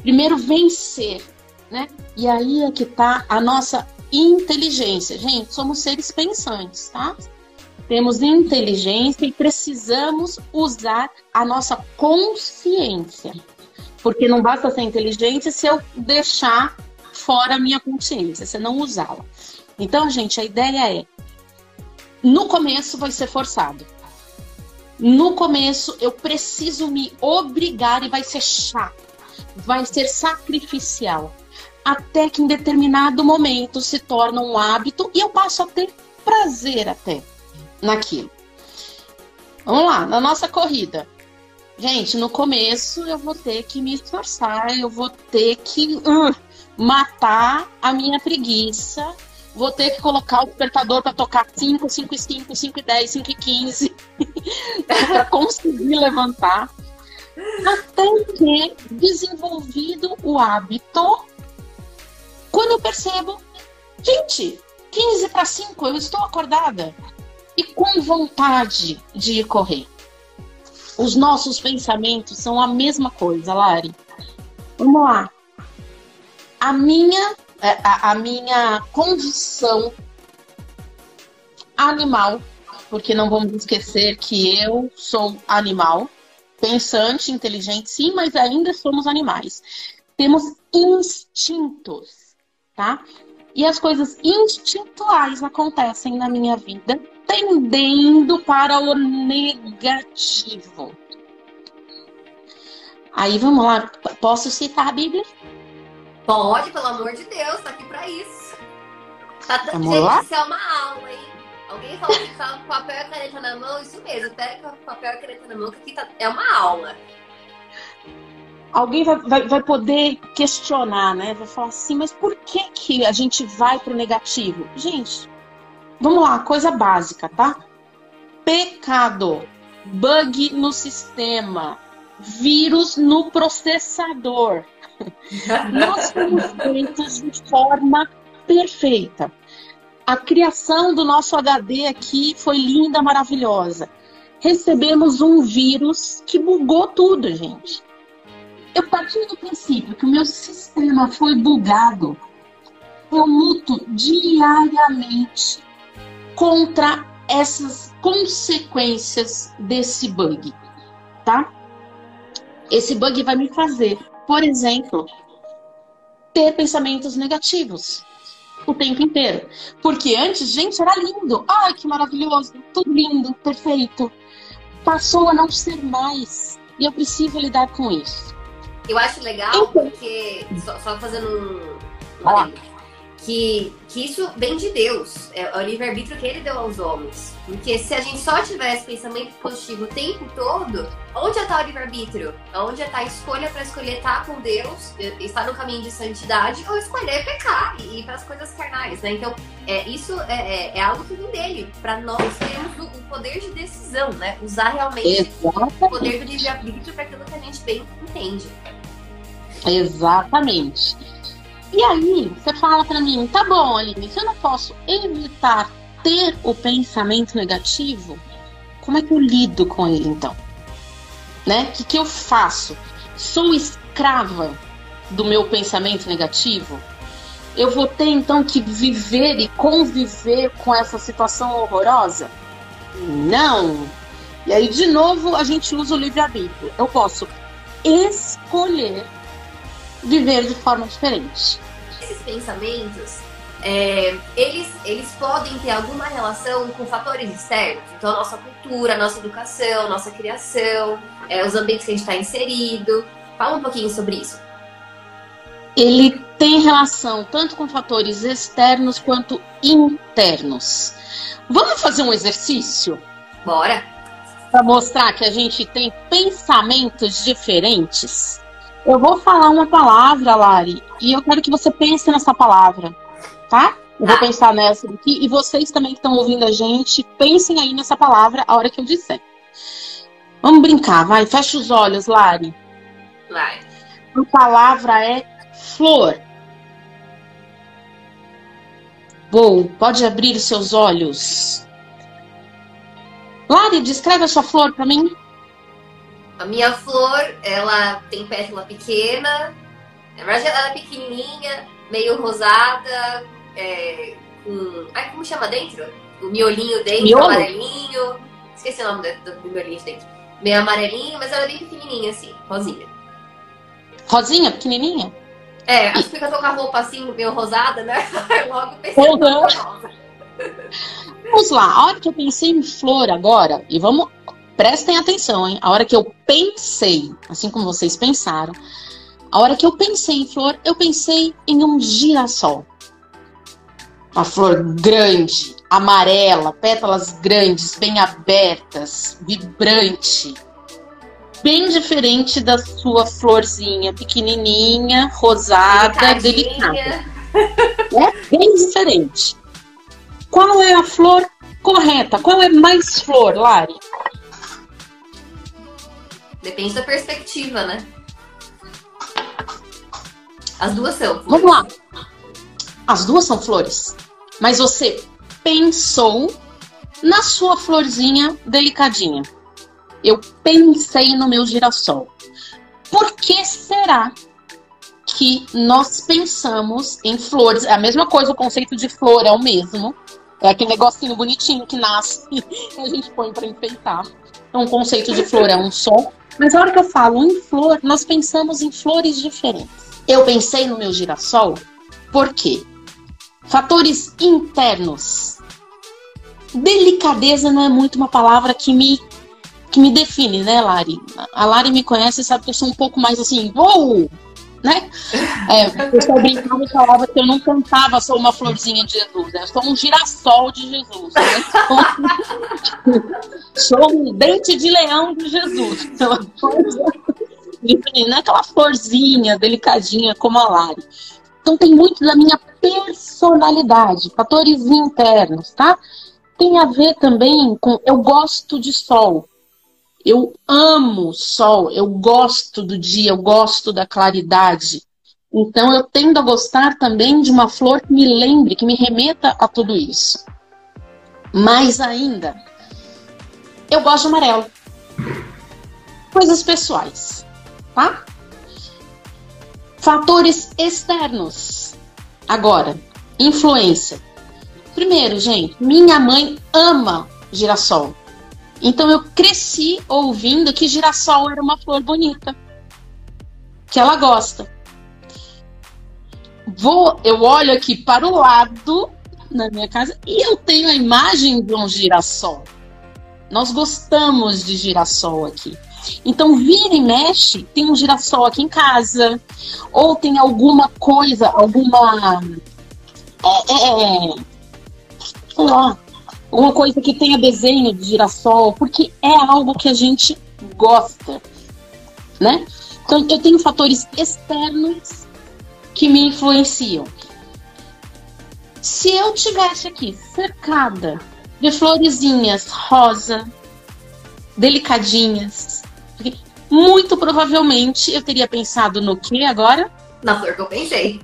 primeiro 0.01 0.39
vencer, 0.39 1.23
né? 1.71 1.89
E 2.17 2.27
aí 2.27 2.63
é 2.63 2.71
que 2.71 2.87
tá 2.87 3.27
a 3.29 3.39
nossa 3.39 3.87
inteligência. 4.11 5.19
Gente, 5.19 5.53
somos 5.53 5.81
seres 5.81 6.11
pensantes, 6.11 6.89
tá? 6.89 7.15
Temos 7.87 8.23
inteligência 8.23 9.27
e 9.27 9.33
precisamos 9.33 10.39
usar 10.51 11.11
a 11.35 11.45
nossa 11.45 11.77
consciência. 11.99 13.35
Porque 14.03 14.27
não 14.27 14.41
basta 14.41 14.71
ser 14.71 14.83
inteligente 14.83 15.53
se 15.53 15.67
eu 15.67 15.83
deixar 15.95 16.77
fora 17.13 17.57
a 17.57 17.59
minha 17.59 17.79
consciência, 17.79 18.47
se 18.47 18.59
não 18.59 18.79
usá-la. 18.79 19.25
Então, 19.79 20.09
gente, 20.09 20.41
a 20.41 20.45
ideia 20.45 21.01
é: 21.01 21.07
no 22.23 22.47
começo 22.47 22.97
vai 22.97 23.11
ser 23.11 23.27
forçado. 23.27 23.85
No 24.99 25.35
começo 25.35 25.97
eu 26.01 26.11
preciso 26.11 26.89
me 26.89 27.13
obrigar 27.21 28.03
e 28.03 28.09
vai 28.09 28.25
ser 28.25 28.43
chato, 28.43 29.03
vai 29.57 29.87
ser 29.87 30.09
sacrificial, 30.09 31.33
até 31.85 32.29
que 32.29 32.43
em 32.43 32.47
determinado 32.47 33.25
momento 33.25 33.81
se 33.81 33.99
torna 33.99 34.41
um 34.41 34.59
hábito 34.59 35.11
e 35.15 35.21
eu 35.21 35.29
passo 35.29 35.63
a 35.63 35.67
ter 35.67 35.93
prazer 36.25 36.89
até 36.89 37.23
naquilo. 37.81 38.31
Vamos 39.65 39.85
lá, 39.85 40.07
na 40.07 40.21
nossa 40.21 40.49
corrida. 40.49 41.07
Gente, 41.79 42.17
no 42.17 42.29
começo 42.29 43.07
eu 43.07 43.17
vou 43.17 43.37
ter 43.37 43.63
que 43.63 43.81
me 43.81 43.95
esforçar, 43.95 44.77
eu 44.77 44.91
vou 44.91 45.09
ter 45.09 45.57
que 45.57 45.95
uh, 45.95 46.35
matar 46.77 47.71
a 47.81 47.93
minha 47.93 48.19
preguiça, 48.19 49.15
vou 49.59 49.73
ter 49.73 49.91
que 49.91 50.01
colocar 50.01 50.43
o 50.43 50.47
despertador 50.47 51.03
para 51.03 51.13
tocar 51.13 51.47
5, 51.53 51.89
5 51.89 52.15
e 52.15 52.19
5, 52.19 52.57
5 52.57 52.79
e 52.79 52.83
10, 52.83 53.11
5 53.11 53.31
e 53.31 53.35
15, 53.35 53.97
para 54.87 55.25
conseguir 55.27 55.97
levantar. 55.97 56.71
Até 57.67 58.25
que, 58.35 58.77
desenvolvido 58.91 60.17
o 60.23 60.39
hábito, 60.39 61.25
quando 62.51 62.73
eu 62.73 62.81
percebo, 62.81 63.41
gente, 64.03 64.59
15 64.91 65.29
para 65.29 65.45
5, 65.45 65.87
eu 65.87 65.97
estou 65.97 66.21
acordada 66.21 66.95
e 67.57 67.65
com 67.65 68.01
vontade 68.01 69.03
de 69.15 69.41
ir 69.41 69.45
correr. 69.45 69.87
Os 70.97 71.15
nossos 71.15 71.61
pensamentos 71.61 72.39
são 72.39 72.61
a 72.61 72.67
mesma 72.67 73.11
coisa, 73.11 73.55
Lari. 73.55 73.95
Vamos 74.77 75.03
lá. 75.03 75.31
A 76.61 76.73
minha, 76.73 77.37
a, 77.61 78.13
a 78.13 78.15
minha 78.15 78.81
condição 78.93 79.93
animal, 81.77 82.41
porque 82.91 83.15
não 83.15 83.31
vamos 83.31 83.53
esquecer 83.53 84.17
que 84.17 84.61
eu 84.63 84.91
sou 84.97 85.37
animal, 85.47 86.09
pensante, 86.61 87.31
inteligente, 87.31 87.91
sim, 87.91 88.13
mas 88.15 88.35
ainda 88.35 88.73
somos 88.73 89.07
animais. 89.07 89.63
Temos 90.17 90.43
instintos, 90.75 92.35
tá? 92.75 93.05
E 93.55 93.65
as 93.65 93.79
coisas 93.79 94.19
instintuais 94.23 95.43
acontecem 95.43 96.17
na 96.17 96.29
minha 96.29 96.57
vida 96.57 97.01
tendendo 97.27 98.41
para 98.41 98.81
o 98.81 98.95
negativo. 98.95 100.97
Aí 103.13 103.39
vamos 103.39 103.65
lá, 103.65 103.91
posso 104.21 104.51
citar 104.51 104.89
a 104.89 104.93
Bíblia? 104.93 105.25
Pode, 106.29 106.71
pelo 106.71 106.87
amor 106.87 107.13
de 107.15 107.25
Deus, 107.25 107.61
tá 107.63 107.71
aqui 107.71 107.85
para 107.85 108.09
isso. 108.09 108.57
Tá, 109.47 109.65
vamos 109.73 109.89
gente, 109.89 109.99
lá? 109.99 110.23
isso 110.23 110.35
é 110.35 110.45
uma 110.45 110.59
aula, 110.83 111.11
hein? 111.11 111.29
Alguém 111.71 111.99
falou 111.99 112.19
que 112.19 112.37
tá 112.37 112.59
com 112.59 112.65
papel 112.69 112.97
e 112.97 113.11
caneta 113.11 113.41
na 113.41 113.57
mão, 113.57 113.83
isso 113.83 114.03
mesmo, 114.03 114.35
pega 114.35 114.75
papel 114.85 115.13
e 115.15 115.17
caneta 115.17 115.49
na 115.49 115.57
mão, 115.57 115.71
que 115.71 115.79
aqui 115.79 115.93
tá, 115.95 116.09
é 116.19 116.29
uma 116.29 116.57
aula. 116.57 116.97
Alguém 118.73 119.05
vai, 119.05 119.17
vai, 119.17 119.49
vai 119.49 119.63
poder 119.63 120.17
questionar, 120.35 121.15
né? 121.15 121.35
Vai 121.35 121.47
falar 121.47 121.69
assim, 121.69 121.97
mas 121.97 122.13
por 122.13 122.37
que, 122.37 122.71
que 122.71 123.07
a 123.07 123.13
gente 123.13 123.45
vai 123.45 123.79
pro 123.79 123.95
negativo? 123.95 124.69
Gente, 124.77 125.29
Vamos 126.01 126.23
lá, 126.23 126.39
coisa 126.39 126.71
básica, 126.71 127.29
tá? 127.29 127.57
Pecado, 128.45 129.43
bug 129.85 130.55
no 130.55 130.73
sistema, 130.73 131.77
vírus 132.21 132.97
no 132.97 133.33
processador. 133.33 134.65
Nós 135.73 136.11
fomos 136.13 136.45
feitos 136.63 137.23
de 137.23 137.43
forma 137.49 138.09
perfeita. 138.47 139.31
A 140.07 140.17
criação 140.17 140.95
do 140.95 141.05
nosso 141.05 141.37
HD 141.37 141.87
aqui 141.87 142.35
foi 142.37 142.57
linda, 142.57 143.03
maravilhosa. 143.03 143.89
Recebemos 144.41 145.21
um 145.21 145.43
vírus 145.43 146.23
que 146.27 146.39
bugou 146.39 146.89
tudo, 146.89 147.35
gente. 147.35 147.83
Eu 148.75 148.89
parti 148.89 149.19
do 149.27 149.37
princípio 149.37 149.95
que 149.95 150.07
o 150.07 150.11
meu 150.11 150.25
sistema 150.25 151.09
foi 151.09 151.35
bugado. 151.35 152.17
Eu 153.11 153.27
luto 153.27 153.85
diariamente 153.89 155.63
contra 156.35 157.05
essas 157.29 157.95
consequências 158.01 159.53
desse 159.59 160.09
bug, 160.09 160.53
tá? 161.25 161.53
Esse 162.71 162.95
bug 162.95 163.23
vai 163.23 163.37
me 163.37 163.49
fazer, 163.49 163.99
por 164.29 164.45
exemplo, 164.45 165.07
ter 166.35 166.53
pensamentos 166.53 167.17
negativos 167.17 168.05
o 168.67 168.75
tempo 168.75 169.03
inteiro. 169.03 169.49
Porque 169.81 170.15
antes, 170.17 170.51
gente, 170.51 170.81
era 170.83 170.95
lindo. 170.97 171.47
Ai, 171.49 171.73
que 171.73 171.89
maravilhoso, 171.89 172.53
tudo 172.75 172.93
lindo, 172.93 173.33
perfeito. 173.37 174.13
Passou 174.85 175.31
a 175.31 175.35
não 175.35 175.51
ser 175.51 175.83
mais. 175.83 176.61
E 176.79 176.85
eu 176.85 176.93
preciso 176.93 177.41
lidar 177.41 177.69
com 177.69 177.91
isso. 177.91 178.37
Eu 178.87 178.99
acho 178.99 179.23
legal 179.23 179.49
então, 179.49 179.73
porque, 179.73 180.47
só, 180.63 180.79
só 180.79 180.99
fazendo 180.99 181.27
um. 181.27 182.29
um 182.29 182.53
que, 183.19 183.73
que 183.89 184.05
isso 184.05 184.31
vem 184.37 184.57
de 184.57 184.71
Deus. 184.71 185.31
É 185.35 185.57
o 185.57 185.61
livre-arbítrio 185.63 186.19
que 186.19 186.27
ele 186.27 186.41
deu 186.41 186.59
aos 186.59 186.79
homens. 186.79 187.35
Porque 187.45 187.79
se 187.79 187.95
a 187.95 188.01
gente 188.01 188.19
só 188.19 188.43
tivesse 188.43 188.85
pensamento 188.85 189.33
positivo 189.43 189.85
o 189.85 189.87
tempo 189.89 190.25
todo, 190.35 190.89
onde 191.15 191.39
está 191.39 191.63
o 191.63 191.67
livre-arbítrio? 191.67 192.35
Onde 192.55 192.83
está 192.83 192.99
a 192.99 193.05
escolha 193.05 193.51
para 193.51 193.63
escolher 193.63 193.97
estar 193.97 194.25
com 194.27 194.41
Deus, 194.41 194.95
estar 195.21 195.47
no 195.47 195.55
caminho 195.55 195.83
de 195.83 195.91
santidade, 195.91 196.65
ou 196.69 196.77
escolher 196.77 197.25
pecar 197.25 197.77
e 197.81 198.01
ir 198.01 198.05
para 198.05 198.15
as 198.15 198.25
coisas 198.25 198.51
carnais, 198.53 199.01
né? 199.03 199.13
Então, 199.13 199.35
é, 199.67 199.89
isso 199.89 200.19
é, 200.23 200.73
é, 200.73 200.79
é 200.79 200.81
algo 200.81 201.05
que 201.05 201.15
vem 201.15 201.31
dele, 201.31 201.73
para 201.81 202.01
nós 202.01 202.37
termos 202.39 202.79
o, 202.79 202.99
o, 202.99 203.03
poder 203.09 203.41
de 203.41 203.51
decisão, 203.51 204.13
né? 204.13 204.39
Usar 204.43 204.71
realmente 204.71 205.09
Exatamente. 205.09 205.75
o 205.81 205.89
poder 205.89 206.19
do 206.19 206.25
livre-arbítrio 206.25 206.95
para 206.95 207.05
aquilo 207.05 207.25
que 207.25 207.35
a 207.35 207.39
gente 207.39 207.61
bem 207.61 207.83
entende. 208.03 208.49
Exatamente. 209.67 210.97
E 211.73 211.83
aí, 211.83 212.33
você 212.43 212.55
fala 212.55 212.85
para 212.85 213.01
mim, 213.01 213.27
tá 213.27 213.45
bom, 213.45 213.77
Aline, 213.77 214.09
se 214.09 214.19
eu 214.19 214.25
não 214.25 214.35
posso 214.37 214.75
evitar 214.87 215.71
ter 216.03 216.37
o 216.43 216.55
pensamento 216.55 217.35
negativo, 217.37 218.19
como 218.81 218.97
é 218.97 219.03
que 219.03 219.13
eu 219.13 219.19
lido 219.19 219.67
com 219.67 219.87
ele 219.87 220.09
então? 220.09 220.35
Né? 221.47 221.65
O 221.65 221.73
que, 221.73 221.85
que 221.85 221.99
eu 221.99 222.07
faço? 222.07 222.77
Sou 223.17 223.53
escrava 223.53 224.57
do 225.11 225.25
meu 225.25 225.45
pensamento 225.49 226.09
negativo? 226.09 226.81
Eu 227.57 227.71
vou 227.71 227.87
ter 227.87 228.07
então 228.07 228.45
que 228.45 228.61
viver 228.61 229.39
e 229.39 229.49
conviver 229.49 230.51
com 230.59 230.75
essa 230.75 230.99
situação 230.99 231.51
horrorosa? 231.61 232.31
Não! 232.95 233.87
E 234.47 234.53
aí, 234.53 234.69
de 234.69 234.87
novo, 234.87 235.37
a 235.37 235.45
gente 235.45 235.75
usa 235.75 235.95
o 235.95 235.99
livre-arbítrio. 235.99 236.73
Eu 236.79 236.87
posso 236.87 237.29
escolher 237.85 239.05
viver 240.03 240.47
de 240.47 240.55
forma 240.55 240.87
diferente. 240.87 241.59
Esses 242.01 242.23
pensamentos, 242.23 243.19
é, 243.63 244.17
eles, 244.37 244.69
eles 244.85 245.11
podem 245.19 245.59
ter 245.59 245.71
alguma 245.71 246.05
relação 246.07 246.69
com 246.69 246.87
fatores 246.87 247.35
externos. 247.35 247.83
Então, 247.97 248.11
a 248.11 248.17
nossa 248.19 248.39
cultura, 248.39 248.95
a 248.95 248.99
nossa 248.99 249.19
educação, 249.19 249.87
a 249.87 249.89
nossa 249.89 250.11
criação, 250.11 250.99
é, 251.29 251.45
os 251.45 251.55
ambientes 251.55 251.85
que 251.85 251.93
a 251.93 251.97
gente 251.97 252.03
está 252.03 252.17
inserido. 252.17 253.05
Fala 253.37 253.57
um 253.57 253.63
pouquinho 253.63 253.91
sobre 253.91 254.17
isso. 254.17 254.41
Ele 255.77 256.25
tem 256.39 256.61
relação 256.61 257.25
tanto 257.25 257.55
com 257.55 257.69
fatores 257.69 258.23
externos 258.23 258.99
quanto 258.99 259.41
internos. 259.63 260.95
Vamos 261.49 261.81
fazer 261.81 262.03
um 262.03 262.13
exercício? 262.13 263.01
Bora! 263.45 263.85
Para 264.51 264.63
mostrar 264.63 265.13
que 265.13 265.25
a 265.25 265.31
gente 265.31 265.65
tem 265.67 265.93
pensamentos 266.11 267.25
diferentes. 267.25 268.41
Eu 268.89 268.99
vou 268.99 269.19
falar 269.19 269.51
uma 269.51 269.67
palavra, 269.67 270.35
Lari, 270.35 270.83
e 270.99 271.13
eu 271.13 271.21
quero 271.21 271.43
que 271.43 271.51
você 271.51 271.71
pense 271.71 272.11
nessa 272.11 272.33
palavra, 272.33 272.97
tá? 273.51 273.77
Eu 274.01 274.07
vou 274.07 274.17
tá. 274.17 274.21
pensar 274.21 274.55
nessa 274.55 274.91
aqui 274.91 275.23
e 275.23 275.29
vocês 275.29 275.71
também 275.71 275.93
que 275.93 275.99
estão 275.99 276.15
ouvindo 276.15 276.47
a 276.47 276.51
gente, 276.51 277.05
pensem 277.19 277.61
aí 277.61 277.75
nessa 277.75 277.99
palavra 277.99 278.45
a 278.49 278.57
hora 278.57 278.71
que 278.71 278.81
eu 278.81 278.85
disser. 278.87 279.21
Vamos 280.41 280.63
brincar, 280.63 281.05
vai, 281.05 281.27
fecha 281.27 281.59
os 281.59 281.71
olhos, 281.71 282.07
Lari. 282.07 282.55
Vai. 283.31 283.61
a 284.17 284.25
palavra 284.25 285.05
é 285.05 285.23
flor. 285.77 286.19
Bom, 289.31 289.65
pode 289.65 290.03
abrir 290.03 290.35
os 290.35 290.45
seus 290.45 290.73
olhos. 290.73 291.69
Lari, 293.47 293.83
descreve 293.83 294.25
a 294.25 294.29
sua 294.29 294.43
flor 294.43 294.73
para 294.73 294.87
mim. 294.87 295.15
A 296.39 296.45
minha 296.45 296.73
flor, 296.73 297.35
ela 297.43 298.03
tem 298.11 298.27
pétala 298.27 298.63
pequena. 298.63 299.55
Na 300.17 300.25
verdade, 300.25 300.47
ela 300.47 300.69
é 300.69 300.73
pequenininha, 300.73 301.67
meio 301.91 302.21
rosada, 302.21 303.25
é, 303.57 304.15
com... 304.45 304.87
Ai, 304.95 305.11
como 305.11 305.25
chama 305.25 305.49
dentro? 305.49 305.85
O 306.23 306.27
miolinho 306.27 306.83
dentro, 306.85 307.05
Miolo? 307.05 307.25
amarelinho. 307.25 308.21
Esqueci 308.55 308.83
o 308.83 308.93
nome 308.93 309.13
do, 309.13 309.41
do 309.41 309.49
miolinho 309.49 309.79
de 309.79 309.85
dentro. 309.85 310.09
Meio 310.43 310.61
amarelinho, 310.61 311.19
mas 311.19 311.33
ela 311.33 311.45
é 311.45 311.49
bem 311.49 311.59
pequenininha, 311.59 312.11
assim, 312.11 312.35
rosinha. 312.49 312.87
Rosinha, 314.07 314.51
pequenininha? 314.51 315.13
É, 315.67 315.89
acho 315.89 316.09
que 316.09 316.17
eu 316.17 316.31
tô 316.31 316.39
com 316.39 316.47
a 316.47 316.53
roupa 316.53 316.79
assim, 316.79 317.13
meio 317.13 317.31
rosada, 317.33 317.83
né? 317.83 318.09
Logo 318.49 318.77
pensei 318.77 319.05
uhum. 319.05 319.19
rosa. 319.19 319.91
Vamos 321.31 321.51
lá, 321.51 321.65
a 321.65 321.87
hora 321.87 322.01
que 322.01 322.09
eu 322.09 322.13
pensei 322.13 322.51
em 322.51 322.63
flor 322.63 323.11
agora, 323.11 323.63
e 323.69 323.79
vamos, 323.79 324.09
prestem 324.59 324.99
atenção, 324.99 325.49
hein? 325.49 325.59
A 325.63 325.71
hora 325.71 325.85
que 325.85 325.95
eu 325.95 326.13
pensei, 326.27 327.15
assim 327.29 327.49
como 327.49 327.65
vocês 327.65 327.97
pensaram, 327.97 328.53
a 329.31 329.39
hora 329.39 329.55
que 329.55 329.65
eu 329.65 329.77
pensei 329.77 330.17
em 330.17 330.27
flor, 330.27 330.59
eu 330.65 330.75
pensei 330.75 331.33
em 331.47 331.65
um 331.65 331.79
girassol. 331.79 332.67
Uma 334.13 334.25
flor 334.25 334.65
grande, 334.75 335.55
amarela, 335.71 336.53
pétalas 336.53 337.13
grandes, 337.21 337.77
bem 337.79 338.01
abertas, 338.01 339.19
vibrante. 339.27 340.35
Bem 341.45 341.69
diferente 341.69 342.41
da 342.41 342.59
sua 342.59 343.07
florzinha 343.07 343.93
pequenininha, 343.93 345.09
rosada, 345.15 346.15
delicada. 346.15 347.05
É 347.33 348.37
bem 348.37 348.55
diferente. 348.57 349.37
Qual 350.29 350.61
é 350.61 350.75
a 350.75 350.83
flor 350.83 351.25
correta? 351.63 352.19
Qual 352.19 352.43
é 352.43 352.49
mais 352.49 352.99
flor, 353.01 353.37
Lari? 353.37 353.77
Depende 356.49 356.73
da 356.73 356.83
perspectiva, 356.83 357.67
né? 357.67 357.87
As 360.59 360.75
duas 360.75 360.95
são. 360.95 361.23
Flores. 361.23 361.27
Vamos 361.27 361.51
lá. 361.51 361.67
As 362.87 363.05
duas 363.05 363.25
são 363.27 363.39
flores. 363.39 363.95
Mas 364.41 364.57
você 364.57 365.05
pensou 365.45 366.35
na 367.03 367.23
sua 367.23 367.59
florzinha 367.59 368.35
delicadinha. 368.47 369.23
Eu 370.03 370.19
pensei 370.43 371.15
no 371.17 371.29
meu 371.29 371.45
girassol. 371.45 372.09
Por 372.91 373.13
que 373.13 373.45
será 373.45 374.11
que 375.05 375.45
nós 375.53 376.01
pensamos 376.01 376.99
em 377.05 377.19
flores? 377.19 377.65
É 377.65 377.75
a 377.75 377.79
mesma 377.79 378.07
coisa, 378.07 378.33
o 378.33 378.35
conceito 378.35 378.75
de 378.75 378.89
flor 378.89 379.27
é 379.27 379.31
o 379.31 379.39
mesmo. 379.39 379.95
É 380.41 380.49
aquele 380.49 380.71
negocinho 380.71 381.15
bonitinho 381.15 381.67
que 381.67 381.77
nasce 381.77 382.27
e 382.33 382.43
a 382.81 382.89
gente 382.89 383.11
põe 383.11 383.35
para 383.35 383.47
enfeitar. 383.47 384.07
Então, 384.49 384.63
o 384.63 384.71
conceito 384.71 385.15
de 385.15 385.27
flor 385.27 385.51
é 385.51 385.57
um 385.57 385.71
só. 385.71 386.11
Mas 386.39 386.55
a 386.55 386.61
hora 386.61 386.71
que 386.71 386.79
eu 386.79 386.85
falo 386.85 387.25
em 387.25 387.41
flor, 387.41 387.81
nós 387.83 388.05
pensamos 388.05 388.63
em 388.63 388.71
flores 388.71 389.21
diferentes. 389.21 389.69
Eu 390.07 390.25
pensei 390.25 390.67
no 390.67 390.79
meu 390.79 390.93
girassol 390.93 391.55
por 392.13 392.33
quê? 392.33 392.63
Fatores 393.45 394.15
internos. 394.21 395.39
Delicadeza 396.55 397.51
não 397.51 397.63
é 397.63 397.69
muito 397.69 397.97
uma 397.97 398.09
palavra 398.09 398.55
que 398.55 398.73
me 398.73 398.99
que 399.71 399.79
me 399.81 399.93
define, 399.93 400.43
né, 400.43 400.63
Lari? 400.63 400.99
A 401.35 401.45
Lari 401.45 401.71
me 401.71 401.85
conhece 401.85 402.23
e 402.23 402.25
sabe 402.25 402.45
que 402.45 402.51
eu 402.51 402.55
sou 402.55 402.69
um 402.69 402.75
pouco 402.75 402.99
mais 402.99 403.21
assim, 403.21 403.53
uou, 403.55 404.11
né? 404.63 404.91
É, 405.49 405.87
o 405.87 405.91
pessoal 405.91 406.21
brincava 406.21 406.65
e 406.65 406.69
falava 406.69 407.07
que 407.07 407.19
eu 407.19 407.27
não 407.27 407.39
cantava 407.39 408.01
sou 408.01 408.17
uma 408.17 408.33
florzinha 408.33 408.85
de 408.85 408.95
Jesus, 408.95 409.33
né? 409.33 409.43
eu 409.43 409.47
sou 409.47 409.63
um 409.65 409.77
girassol 409.77 410.51
de 410.53 410.69
Jesus. 410.69 411.15
Né? 411.15 411.23
sou 413.55 413.93
um 413.93 414.13
dente 414.13 414.57
de 414.57 414.71
leão 414.71 415.15
de 415.15 415.29
Jesus. 415.29 415.91
Enfim, 417.63 418.09
não 418.09 418.17
é 418.17 418.21
aquela 418.21 418.43
florzinha 418.43 419.39
delicadinha 419.39 420.15
como 420.15 420.39
a 420.39 420.49
Lari. 420.49 420.83
Então 421.41 421.57
tem 421.57 421.75
muito 421.75 422.05
da 422.05 422.15
minha 422.15 422.39
personalidade, 422.61 424.11
fatores 424.15 424.67
internos, 424.67 425.51
tá? 425.53 425.79
Tem 426.37 426.59
a 426.59 426.67
ver 426.67 426.95
também 426.95 427.57
com 427.61 427.81
eu 427.85 427.97
gosto 427.99 428.61
de 428.61 428.73
sol. 428.73 429.29
Eu 430.05 430.35
amo 430.47 431.13
sol, 431.13 431.71
eu 431.71 431.87
gosto 431.87 432.63
do 432.63 432.79
dia, 432.79 433.11
eu 433.11 433.17
gosto 433.17 433.73
da 433.73 433.87
claridade. 433.87 434.83
Então 435.33 435.73
eu 435.73 435.85
tendo 435.85 436.19
a 436.19 436.23
gostar 436.23 436.79
também 436.79 437.21
de 437.21 437.31
uma 437.31 437.49
flor 437.49 437.81
que 437.81 437.93
me 437.93 438.07
lembre, 438.07 438.57
que 438.57 438.65
me 438.65 438.75
remeta 438.75 439.37
a 439.39 439.47
tudo 439.47 439.77
isso. 439.77 440.25
Mais 441.33 441.81
ainda, 441.81 442.35
eu 443.71 443.83
gosto 443.83 444.09
de 444.09 444.09
amarelo. 444.09 444.47
Coisas 446.13 446.43
pessoais, 446.43 447.27
tá? 447.75 448.05
Fatores 449.77 450.51
externos. 450.57 451.75
Agora, 452.27 452.79
influência. 453.19 454.01
Primeiro, 454.75 455.19
gente, 455.19 455.57
minha 455.61 456.01
mãe 456.01 456.39
ama 456.53 457.09
girassol. 457.33 457.95
Então 458.61 458.91
eu 458.91 459.05
cresci 459.15 459.81
ouvindo 459.89 460.53
que 460.53 460.69
girassol 460.69 461.31
era 461.31 461.43
uma 461.43 461.59
flor 461.59 461.83
bonita. 461.83 462.37
Que 463.71 463.79
ela 463.79 463.97
gosta. 463.97 464.51
Vou, 466.57 466.99
eu 467.05 467.23
olho 467.23 467.53
aqui 467.53 467.77
para 467.77 468.07
o 468.07 468.17
lado 468.17 468.91
na 469.31 469.51
minha 469.51 469.69
casa 469.69 469.99
e 470.07 470.27
eu 470.27 470.37
tenho 470.37 470.69
a 470.69 470.75
imagem 470.75 471.43
de 471.43 471.55
um 471.55 471.69
girassol. 471.69 472.43
Nós 473.31 473.53
gostamos 473.53 474.45
de 474.45 474.57
girassol 474.57 475.27
aqui. 475.27 475.57
Então, 476.05 476.37
vira 476.37 476.75
e 476.75 476.81
mexe, 476.81 477.43
tem 477.55 477.71
um 477.71 477.77
girassol 477.77 478.25
aqui 478.27 478.43
em 478.43 478.49
casa, 478.49 479.21
ou 479.73 479.95
tem 479.95 480.19
alguma 480.19 480.69
coisa, 480.79 481.29
alguma. 481.29 482.21
É, 483.23 483.53
é, 483.53 484.07
é 484.07 484.15
sei 485.35 485.47
alguma 486.31 486.53
coisa 486.53 486.81
que 486.81 486.95
tenha 486.95 487.19
desenho 487.19 487.73
de 487.73 487.85
girassol, 487.85 488.53
porque 488.53 488.93
é 489.03 489.15
algo 489.15 489.55
que 489.55 489.69
a 489.69 489.75
gente 489.75 490.17
gosta, 490.57 491.21
né? 492.21 492.47
Então, 492.85 493.07
eu 493.09 493.19
tenho 493.19 493.39
fatores 493.39 493.87
externos 493.97 495.07
que 495.75 495.89
me 495.89 496.07
influenciam. 496.07 496.85
Se 498.61 498.91
eu 498.91 499.15
tivesse 499.15 499.69
aqui 499.69 499.97
cercada 500.15 501.01
de 501.41 501.51
florezinhas 501.53 502.49
rosa, 502.49 503.31
delicadinhas, 504.37 505.63
muito 506.51 506.97
provavelmente 506.97 507.93
eu 507.93 508.03
teria 508.03 508.27
pensado 508.27 508.81
no 508.81 508.97
que 508.97 509.25
agora? 509.25 509.71
Na 510.03 510.19
flor 510.19 510.35
que 510.35 510.41
eu 510.41 510.47
pensei. 510.47 511.01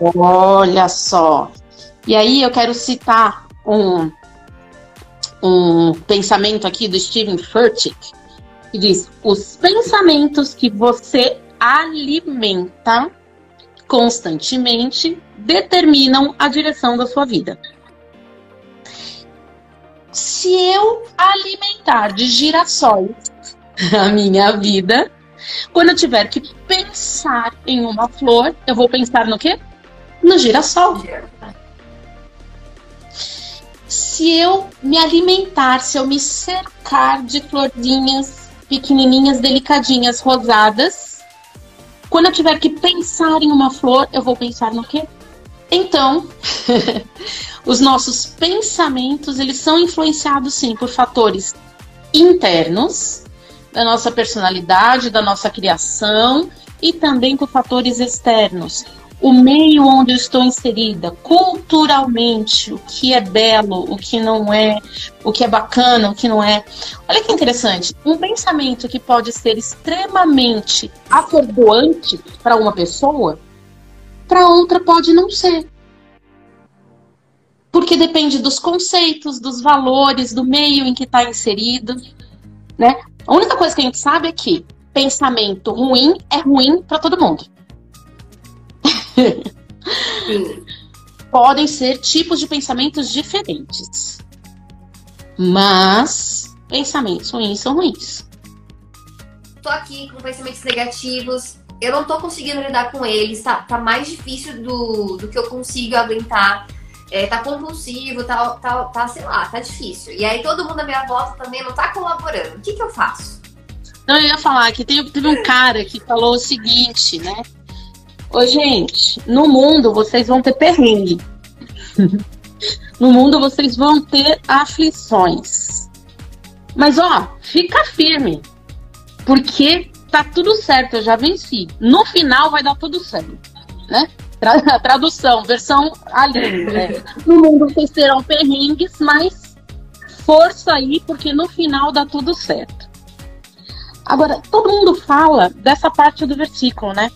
Olha 0.00 0.88
só. 0.88 1.50
E 2.06 2.16
aí 2.16 2.42
eu 2.42 2.50
quero 2.50 2.74
citar 2.74 3.46
um, 3.66 4.10
um 5.42 5.92
pensamento 6.06 6.66
aqui 6.66 6.88
do 6.88 6.98
Steven 6.98 7.38
Furtick, 7.38 8.12
que 8.70 8.78
diz: 8.78 9.10
os 9.22 9.56
pensamentos 9.56 10.54
que 10.54 10.70
você 10.70 11.38
alimenta 11.58 13.10
constantemente 13.86 15.20
determinam 15.36 16.34
a 16.38 16.48
direção 16.48 16.96
da 16.96 17.06
sua 17.06 17.24
vida. 17.24 17.58
Se 20.12 20.52
eu 20.52 21.04
alimentar 21.16 22.12
de 22.12 22.26
girassóis 22.26 23.10
a 23.98 24.08
minha 24.08 24.52
vida, 24.52 25.10
quando 25.72 25.90
eu 25.90 25.96
tiver 25.96 26.28
que 26.28 26.40
pensar 26.66 27.54
em 27.66 27.84
uma 27.84 28.08
flor, 28.08 28.54
eu 28.66 28.74
vou 28.74 28.88
pensar 28.88 29.26
no 29.26 29.38
quê? 29.38 29.58
No 30.22 30.38
girassol. 30.38 31.02
Se 33.90 34.30
eu 34.30 34.68
me 34.80 34.96
alimentar, 34.96 35.80
se 35.80 35.98
eu 35.98 36.06
me 36.06 36.20
cercar 36.20 37.24
de 37.24 37.40
florzinhas 37.40 38.48
pequenininhas, 38.68 39.40
delicadinhas, 39.40 40.20
rosadas, 40.20 41.18
quando 42.08 42.26
eu 42.26 42.32
tiver 42.32 42.56
que 42.60 42.70
pensar 42.70 43.42
em 43.42 43.50
uma 43.50 43.68
flor, 43.68 44.08
eu 44.12 44.22
vou 44.22 44.36
pensar 44.36 44.72
no 44.72 44.84
quê? 44.84 45.02
Então, 45.68 46.28
os 47.66 47.80
nossos 47.80 48.26
pensamentos, 48.26 49.40
eles 49.40 49.56
são 49.56 49.76
influenciados 49.80 50.54
sim 50.54 50.76
por 50.76 50.88
fatores 50.88 51.52
internos, 52.14 53.24
da 53.72 53.84
nossa 53.84 54.12
personalidade, 54.12 55.10
da 55.10 55.20
nossa 55.20 55.50
criação 55.50 56.48
e 56.80 56.92
também 56.92 57.36
por 57.36 57.48
fatores 57.48 57.98
externos. 57.98 58.84
O 59.20 59.32
meio 59.32 59.84
onde 59.84 60.12
eu 60.12 60.16
estou 60.16 60.42
inserida, 60.42 61.10
culturalmente, 61.10 62.72
o 62.72 62.78
que 62.78 63.12
é 63.12 63.20
belo, 63.20 63.92
o 63.92 63.96
que 63.96 64.18
não 64.18 64.52
é, 64.52 64.78
o 65.22 65.30
que 65.30 65.44
é 65.44 65.48
bacana, 65.48 66.10
o 66.10 66.14
que 66.14 66.28
não 66.28 66.42
é. 66.42 66.64
Olha 67.06 67.22
que 67.22 67.32
interessante, 67.32 67.94
um 68.04 68.16
pensamento 68.16 68.88
que 68.88 68.98
pode 68.98 69.30
ser 69.32 69.58
extremamente 69.58 70.90
acordoante 71.10 72.18
para 72.42 72.56
uma 72.56 72.72
pessoa, 72.72 73.38
para 74.26 74.48
outra 74.48 74.80
pode 74.80 75.12
não 75.12 75.28
ser. 75.28 75.68
Porque 77.70 77.96
depende 77.96 78.38
dos 78.38 78.58
conceitos, 78.58 79.38
dos 79.38 79.60
valores, 79.60 80.32
do 80.32 80.44
meio 80.44 80.84
em 80.86 80.94
que 80.94 81.04
está 81.04 81.24
inserido, 81.24 81.94
né? 82.76 82.96
A 83.26 83.34
única 83.34 83.56
coisa 83.56 83.74
que 83.74 83.82
a 83.82 83.84
gente 83.84 83.98
sabe 83.98 84.28
é 84.28 84.32
que 84.32 84.64
pensamento 84.92 85.72
ruim 85.72 86.16
é 86.30 86.38
ruim 86.38 86.82
para 86.82 86.98
todo 86.98 87.20
mundo. 87.20 87.44
Podem 91.30 91.66
ser 91.66 91.98
tipos 91.98 92.40
de 92.40 92.46
pensamentos 92.46 93.12
diferentes. 93.12 94.18
Mas 95.38 96.54
pensamentos 96.68 97.30
ruins 97.30 97.60
são 97.60 97.74
ruins. 97.74 98.26
Tô 99.62 99.68
aqui 99.68 100.10
com 100.10 100.18
pensamentos 100.18 100.62
negativos. 100.64 101.56
Eu 101.80 101.92
não 101.92 102.04
tô 102.04 102.18
conseguindo 102.18 102.60
lidar 102.60 102.90
com 102.90 103.06
eles. 103.06 103.42
Tá, 103.42 103.56
tá 103.56 103.78
mais 103.78 104.08
difícil 104.08 104.62
do, 104.62 105.16
do 105.16 105.28
que 105.28 105.38
eu 105.38 105.48
consigo 105.48 105.96
aguentar. 105.96 106.66
É, 107.10 107.26
tá 107.26 107.38
compulsivo, 107.42 108.22
tá, 108.22 108.50
tá, 108.50 108.84
tá, 108.84 109.08
sei 109.08 109.24
lá, 109.24 109.46
tá 109.46 109.58
difícil. 109.58 110.12
E 110.12 110.24
aí 110.24 110.42
todo 110.42 110.64
mundo 110.64 110.78
à 110.78 110.84
minha 110.84 111.04
volta 111.06 111.42
também 111.42 111.62
não 111.64 111.72
tá 111.72 111.88
colaborando. 111.92 112.56
O 112.56 112.60
que, 112.60 112.74
que 112.74 112.82
eu 112.82 112.90
faço? 112.90 113.40
Não, 114.06 114.16
eu 114.16 114.26
ia 114.26 114.38
falar 114.38 114.70
que 114.72 114.84
teve, 114.84 115.10
teve 115.10 115.26
um 115.26 115.42
cara 115.42 115.84
que 115.84 116.00
falou 116.00 116.34
o 116.34 116.38
seguinte, 116.38 117.18
né? 117.18 117.42
Ô, 118.32 118.46
gente, 118.46 119.20
no 119.26 119.48
mundo 119.48 119.92
vocês 119.92 120.28
vão 120.28 120.40
ter 120.40 120.52
perrengue. 120.52 121.20
no 123.00 123.12
mundo 123.12 123.40
vocês 123.40 123.76
vão 123.76 124.00
ter 124.00 124.40
aflições. 124.46 125.90
Mas, 126.76 126.98
ó, 126.98 127.36
fica 127.40 127.84
firme. 127.86 128.40
Porque 129.24 129.90
tá 130.10 130.24
tudo 130.24 130.54
certo, 130.56 130.94
eu 130.94 131.02
já 131.02 131.16
venci. 131.16 131.66
No 131.80 132.04
final 132.04 132.50
vai 132.50 132.62
dar 132.62 132.76
tudo 132.76 133.00
certo, 133.00 133.36
né? 133.88 134.08
Tra 134.38 134.60
tradução, 134.80 135.42
versão 135.42 135.92
ali. 136.12 136.64
Né? 136.64 137.02
No 137.26 137.36
mundo 137.36 137.68
vocês 137.68 137.90
terão 137.90 138.22
perrengues, 138.22 138.92
mas 139.00 139.56
força 140.24 140.74
aí, 140.74 141.00
porque 141.06 141.32
no 141.32 141.48
final 141.48 141.90
dá 141.90 142.06
tudo 142.06 142.34
certo. 142.34 142.88
Agora, 144.04 144.40
todo 144.50 144.70
mundo 144.70 144.94
fala 144.94 145.50
dessa 145.50 145.90
parte 145.90 146.26
do 146.26 146.36
versículo, 146.36 146.92
né? 146.92 147.10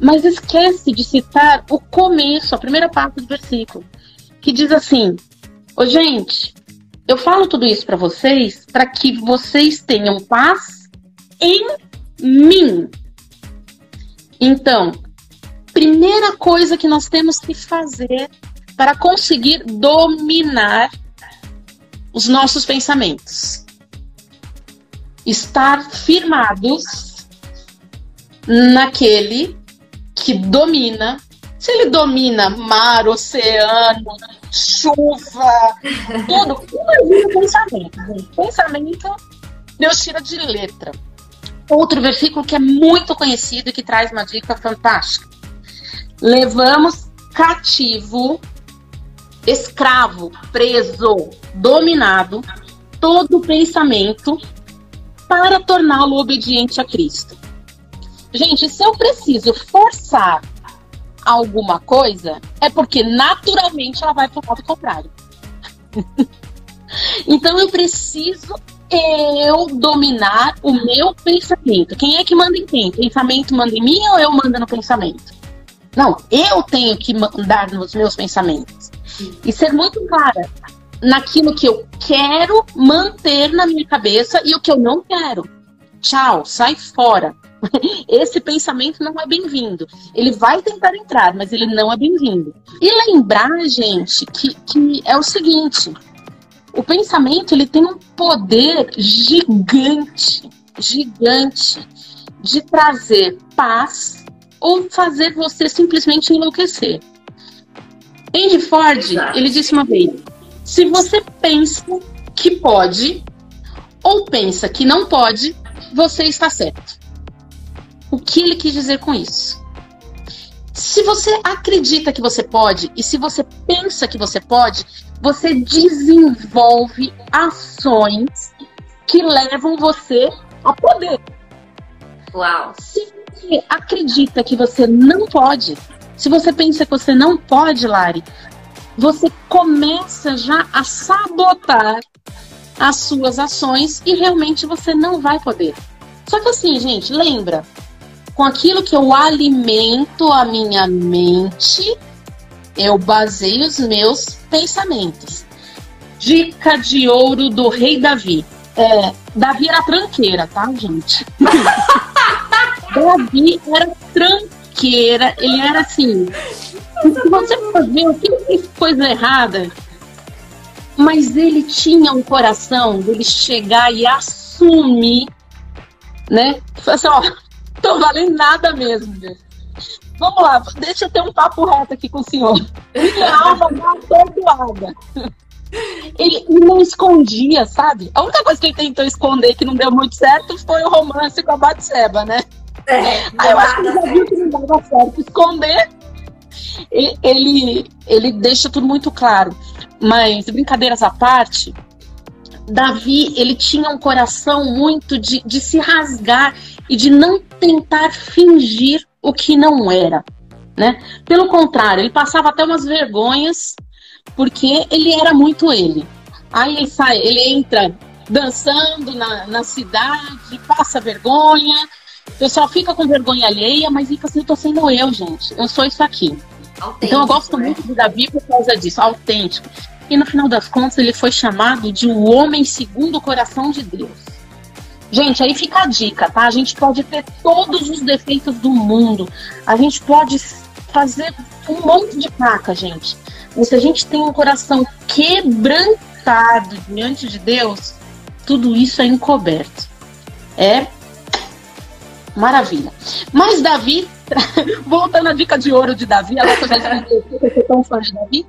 Mas 0.00 0.24
esquece 0.24 0.92
de 0.92 1.04
citar 1.04 1.64
o 1.70 1.78
começo, 1.78 2.54
a 2.54 2.58
primeira 2.58 2.88
parte 2.88 3.16
do 3.16 3.26
versículo, 3.26 3.84
que 4.40 4.52
diz 4.52 4.70
assim: 4.70 5.16
Ô 5.76 5.86
gente, 5.86 6.54
eu 7.06 7.16
falo 7.16 7.46
tudo 7.46 7.66
isso 7.66 7.84
para 7.84 7.96
vocês 7.96 8.64
para 8.70 8.86
que 8.86 9.12
vocês 9.20 9.80
tenham 9.82 10.18
paz 10.20 10.88
em 11.40 11.66
mim. 12.20 12.88
Então, 14.40 14.92
primeira 15.72 16.36
coisa 16.36 16.76
que 16.76 16.88
nós 16.88 17.08
temos 17.08 17.38
que 17.38 17.54
fazer 17.54 18.30
para 18.76 18.96
conseguir 18.96 19.64
dominar 19.64 20.90
os 22.12 22.28
nossos 22.28 22.64
pensamentos. 22.64 23.64
Estar 25.26 25.90
firmados 25.90 27.26
naquele 28.46 29.56
que 30.24 30.32
domina. 30.32 31.18
Se 31.58 31.70
ele 31.70 31.90
domina 31.90 32.50
mar, 32.50 33.06
oceano, 33.06 34.16
chuva, 34.50 35.76
tudo, 36.26 36.64
imagina 36.72 37.26
o 37.26 37.40
pensamento. 37.40 38.00
Gente. 38.06 38.28
Pensamento, 38.34 39.16
Deus 39.78 40.02
tira 40.02 40.20
de 40.20 40.36
letra. 40.38 40.92
Outro 41.70 42.00
versículo 42.00 42.44
que 42.44 42.54
é 42.54 42.58
muito 42.58 43.14
conhecido 43.14 43.68
e 43.68 43.72
que 43.72 43.82
traz 43.82 44.10
uma 44.12 44.24
dica 44.24 44.56
fantástica. 44.56 45.28
Levamos 46.20 47.06
cativo, 47.32 48.40
escravo, 49.46 50.32
preso, 50.52 51.30
dominado, 51.54 52.42
todo 53.00 53.40
pensamento 53.40 54.38
para 55.28 55.60
torná-lo 55.60 56.16
obediente 56.16 56.80
a 56.80 56.84
Cristo. 56.84 57.43
Gente, 58.34 58.68
se 58.68 58.84
eu 58.84 58.92
preciso 58.92 59.54
forçar 59.54 60.42
alguma 61.24 61.78
coisa, 61.78 62.40
é 62.60 62.68
porque 62.68 63.04
naturalmente 63.04 64.02
ela 64.02 64.12
vai 64.12 64.28
para 64.28 64.40
o 64.40 64.48
lado 64.48 64.62
contrário. 64.64 65.10
então 67.26 67.58
eu 67.58 67.70
preciso 67.70 68.54
eu 68.90 69.66
dominar 69.66 70.56
o 70.62 70.72
meu 70.72 71.14
pensamento. 71.14 71.96
Quem 71.96 72.16
é 72.16 72.24
que 72.24 72.34
manda 72.34 72.56
em 72.56 72.66
quem? 72.66 72.90
Pensamento 72.90 73.54
manda 73.54 73.74
em 73.74 73.82
mim 73.82 74.00
ou 74.08 74.18
eu 74.18 74.32
mando 74.32 74.58
no 74.58 74.66
pensamento? 74.66 75.32
Não, 75.96 76.16
eu 76.30 76.62
tenho 76.64 76.96
que 76.96 77.14
mandar 77.14 77.70
nos 77.70 77.94
meus 77.94 78.16
pensamentos. 78.16 78.90
E 79.44 79.52
ser 79.52 79.72
muito 79.72 80.04
clara 80.06 80.50
naquilo 81.00 81.54
que 81.54 81.66
eu 81.66 81.86
quero 82.04 82.64
manter 82.74 83.52
na 83.52 83.66
minha 83.66 83.86
cabeça 83.86 84.40
e 84.44 84.54
o 84.54 84.60
que 84.60 84.72
eu 84.72 84.76
não 84.76 85.02
quero. 85.02 85.48
Tchau, 86.00 86.44
sai 86.44 86.74
fora. 86.74 87.34
Esse 88.08 88.40
pensamento 88.40 89.02
não 89.02 89.14
é 89.20 89.26
bem-vindo. 89.26 89.86
Ele 90.14 90.32
vai 90.32 90.62
tentar 90.62 90.94
entrar, 90.94 91.34
mas 91.34 91.52
ele 91.52 91.66
não 91.66 91.92
é 91.92 91.96
bem-vindo. 91.96 92.54
E 92.80 93.06
lembrar, 93.06 93.50
gente, 93.68 94.26
que, 94.26 94.54
que 94.54 95.02
é 95.04 95.16
o 95.16 95.22
seguinte: 95.22 95.92
o 96.72 96.82
pensamento 96.82 97.54
ele 97.54 97.66
tem 97.66 97.84
um 97.84 97.98
poder 98.16 98.90
gigante, 98.96 100.48
gigante, 100.78 101.86
de 102.42 102.60
trazer 102.62 103.38
paz 103.56 104.24
ou 104.60 104.88
fazer 104.90 105.34
você 105.34 105.68
simplesmente 105.68 106.32
enlouquecer. 106.32 107.00
Henry 108.32 108.60
Ford, 108.60 108.98
Exato. 108.98 109.38
ele 109.38 109.50
disse 109.50 109.72
uma 109.72 109.84
vez: 109.84 110.10
se 110.64 110.84
você 110.86 111.22
pensa 111.40 111.84
que 112.34 112.56
pode 112.56 113.22
ou 114.02 114.24
pensa 114.24 114.68
que 114.68 114.84
não 114.84 115.06
pode, 115.06 115.56
você 115.94 116.24
está 116.24 116.50
certo. 116.50 116.93
O 118.24 118.26
que 118.26 118.40
ele 118.40 118.56
quis 118.56 118.72
dizer 118.72 119.00
com 119.00 119.12
isso? 119.12 119.62
Se 120.72 121.02
você 121.02 121.38
acredita 121.44 122.10
que 122.10 122.22
você 122.22 122.42
pode 122.42 122.90
e 122.96 123.02
se 123.02 123.18
você 123.18 123.44
pensa 123.44 124.08
que 124.08 124.16
você 124.16 124.40
pode, 124.40 124.86
você 125.20 125.54
desenvolve 125.54 127.12
ações 127.30 128.54
que 129.06 129.22
levam 129.22 129.76
você 129.76 130.30
a 130.64 130.72
poder. 130.72 131.20
Uau! 132.34 132.72
Se 132.80 133.12
você 133.30 133.62
acredita 133.68 134.42
que 134.42 134.56
você 134.56 134.86
não 134.86 135.26
pode, 135.26 135.76
se 136.16 136.30
você 136.30 136.50
pensa 136.50 136.86
que 136.86 136.92
você 136.92 137.14
não 137.14 137.36
pode, 137.36 137.86
Lari, 137.86 138.24
você 138.96 139.30
começa 139.50 140.34
já 140.34 140.66
a 140.72 140.82
sabotar 140.82 142.00
as 142.80 142.96
suas 142.96 143.38
ações 143.38 144.00
e 144.06 144.14
realmente 144.14 144.64
você 144.64 144.94
não 144.94 145.20
vai 145.20 145.38
poder. 145.40 145.74
Só 146.26 146.40
que 146.40 146.48
assim, 146.48 146.80
gente, 146.80 147.12
lembra, 147.12 147.62
com 148.34 148.42
aquilo 148.42 148.82
que 148.82 148.96
eu 148.96 149.12
alimento 149.14 150.32
a 150.32 150.44
minha 150.44 150.86
mente, 150.86 151.96
eu 152.76 152.98
baseio 152.98 153.64
os 153.64 153.78
meus 153.78 154.38
pensamentos. 154.50 155.44
Dica 156.18 156.76
de 156.76 157.08
ouro 157.08 157.48
do 157.48 157.68
rei 157.68 158.00
Davi. 158.00 158.44
É, 158.76 159.12
Davi 159.34 159.68
era 159.68 159.82
tranqueira, 159.82 160.48
tá, 160.52 160.68
gente? 160.76 161.24
Davi 162.94 163.60
era 163.72 163.92
tranqueira, 164.12 165.34
ele 165.38 165.60
era 165.60 165.80
assim. 165.80 166.26
Se 167.02 167.28
você 167.28 167.56
for 167.70 167.86
ver 167.86 168.08
o 168.08 168.14
que 168.14 168.32
ele 168.48 168.68
coisa 168.76 169.08
errada, 169.08 169.70
mas 170.96 171.36
ele 171.36 171.62
tinha 171.62 172.12
um 172.12 172.22
coração 172.22 173.00
dele 173.00 173.24
chegar 173.24 173.92
e 173.92 174.06
assumir, 174.06 175.26
né? 176.30 176.60
Assim, 176.86 177.08
ó, 177.08 177.22
tô 177.84 177.98
valendo 177.98 178.36
nada 178.36 178.72
mesmo, 178.72 179.14
Vamos 180.18 180.42
lá, 180.42 180.62
deixa 180.78 181.06
eu 181.06 181.10
ter 181.10 181.20
um 181.20 181.32
papo 181.32 181.64
reto 181.64 181.94
aqui 181.94 182.08
com 182.08 182.20
o 182.20 182.30
senhor. 182.30 182.54
Minha 182.94 183.36
alma 183.36 183.68
tá 183.74 183.92
atordoada. 183.92 184.94
Ele 186.16 186.46
não 186.48 186.80
escondia, 186.80 187.66
sabe? 187.66 188.12
A 188.14 188.22
única 188.22 188.44
coisa 188.44 188.60
que 188.60 188.68
ele 188.68 188.76
tentou 188.76 189.04
esconder 189.04 189.56
que 189.56 189.64
não 189.64 189.74
deu 189.74 189.90
muito 189.90 190.14
certo 190.14 190.56
foi 190.64 190.84
o 190.84 190.88
romance 190.88 191.42
com 191.42 191.50
a 191.50 191.56
Batseba, 191.56 192.24
né? 192.24 192.40
É, 192.86 193.24
Aí 193.38 193.50
eu 193.50 193.58
acho 193.58 193.74
que 193.74 193.80
ele 193.80 193.92
já 193.92 194.00
viu 194.02 194.24
que 194.24 194.36
não 194.36 194.50
dava 194.50 194.84
certo 194.84 195.20
esconder. 195.20 195.88
Ele, 196.90 197.90
ele 198.06 198.32
deixa 198.32 198.70
tudo 198.70 198.86
muito 198.86 199.10
claro. 199.10 199.56
Mas, 200.00 200.44
brincadeiras 200.44 201.02
à 201.02 201.10
parte, 201.10 201.74
Davi, 202.66 203.34
ele 203.36 203.54
tinha 203.54 203.90
um 203.90 203.98
coração 203.98 204.64
muito 204.64 205.18
de, 205.18 205.42
de 205.44 205.60
se 205.60 205.78
rasgar 205.78 206.54
e 206.88 206.96
de 206.96 207.10
não 207.10 207.40
tentar 207.40 208.12
fingir 208.12 209.06
o 209.22 209.32
que 209.32 209.56
não 209.56 209.90
era. 209.90 210.24
né? 210.76 211.00
Pelo 211.24 211.48
contrário, 211.48 212.00
ele 212.00 212.10
passava 212.10 212.48
até 212.48 212.64
umas 212.64 212.84
vergonhas, 212.84 213.74
porque 214.36 214.86
ele 214.90 215.12
era 215.12 215.32
muito 215.32 215.72
ele. 215.72 216.06
Aí 216.52 216.76
ele 216.76 216.86
sai, 216.86 217.18
ele 217.18 217.40
entra 217.40 217.94
dançando 218.28 219.12
na, 219.12 219.46
na 219.46 219.64
cidade, 219.64 220.58
passa 220.66 221.00
vergonha, 221.00 221.88
o 222.28 222.32
pessoal 222.32 222.68
fica 222.68 222.94
com 222.94 223.06
vergonha 223.06 223.46
alheia, 223.46 223.90
mas 223.90 224.08
fica 224.08 224.26
assim, 224.26 224.40
eu 224.40 224.44
tô 224.44 224.56
sendo 224.56 224.90
eu, 224.90 225.12
gente. 225.12 225.54
Eu 225.56 225.68
sou 225.68 225.84
isso 225.84 226.02
aqui. 226.02 226.36
Autêntico, 226.80 227.04
então 227.04 227.20
eu 227.20 227.26
gosto 227.26 227.56
né? 227.56 227.66
muito 227.66 227.82
de 227.82 227.94
Davi 227.94 228.30
por 228.30 228.42
causa 228.42 228.76
disso, 228.76 229.00
autêntico. 229.00 229.68
E 230.08 230.16
no 230.16 230.26
final 230.26 230.48
das 230.48 230.68
contas, 230.68 230.98
ele 230.98 231.12
foi 231.12 231.32
chamado 231.32 231.92
de 231.92 232.06
um 232.06 232.28
homem 232.30 232.64
segundo 232.64 233.16
o 233.16 233.20
coração 233.20 233.70
de 233.70 233.82
Deus. 233.82 234.10
Gente, 235.10 235.42
aí 235.42 235.54
fica 235.54 235.82
a 235.82 235.86
dica, 235.86 236.28
tá? 236.30 236.42
A 236.42 236.50
gente 236.50 236.74
pode 236.74 237.04
ter 237.04 237.24
todos 237.42 237.88
os 237.88 238.00
defeitos 238.00 238.56
do 238.56 238.70
mundo, 238.70 239.28
a 239.66 239.76
gente 239.76 240.00
pode 240.00 240.38
fazer 240.92 241.32
um 241.68 241.80
monte 241.80 242.18
de 242.18 242.28
caca, 242.30 242.74
gente. 242.74 243.16
Mas 243.56 243.68
se 243.68 243.74
a 243.74 243.80
gente 243.80 244.06
tem 244.06 244.20
um 244.20 244.32
coração 244.32 244.84
quebrantado 245.06 246.76
diante 246.88 247.28
de 247.28 247.38
Deus, 247.38 247.94
tudo 248.44 248.76
isso 248.76 249.00
é 249.00 249.06
encoberto. 249.06 249.88
É 250.56 250.86
maravilha. 252.34 252.92
Mas 253.32 253.62
Davi, 253.62 254.08
voltando 254.86 255.28
à 255.28 255.32
dica 255.32 255.58
de 255.58 255.72
ouro 255.72 255.94
de 255.94 256.06
Davi, 256.06 256.38
ela 256.38 256.52
eu 256.52 256.68
já 256.68 257.64
tão 257.68 257.84
fã 257.84 258.00
de 258.00 258.12
Davi, 258.12 258.46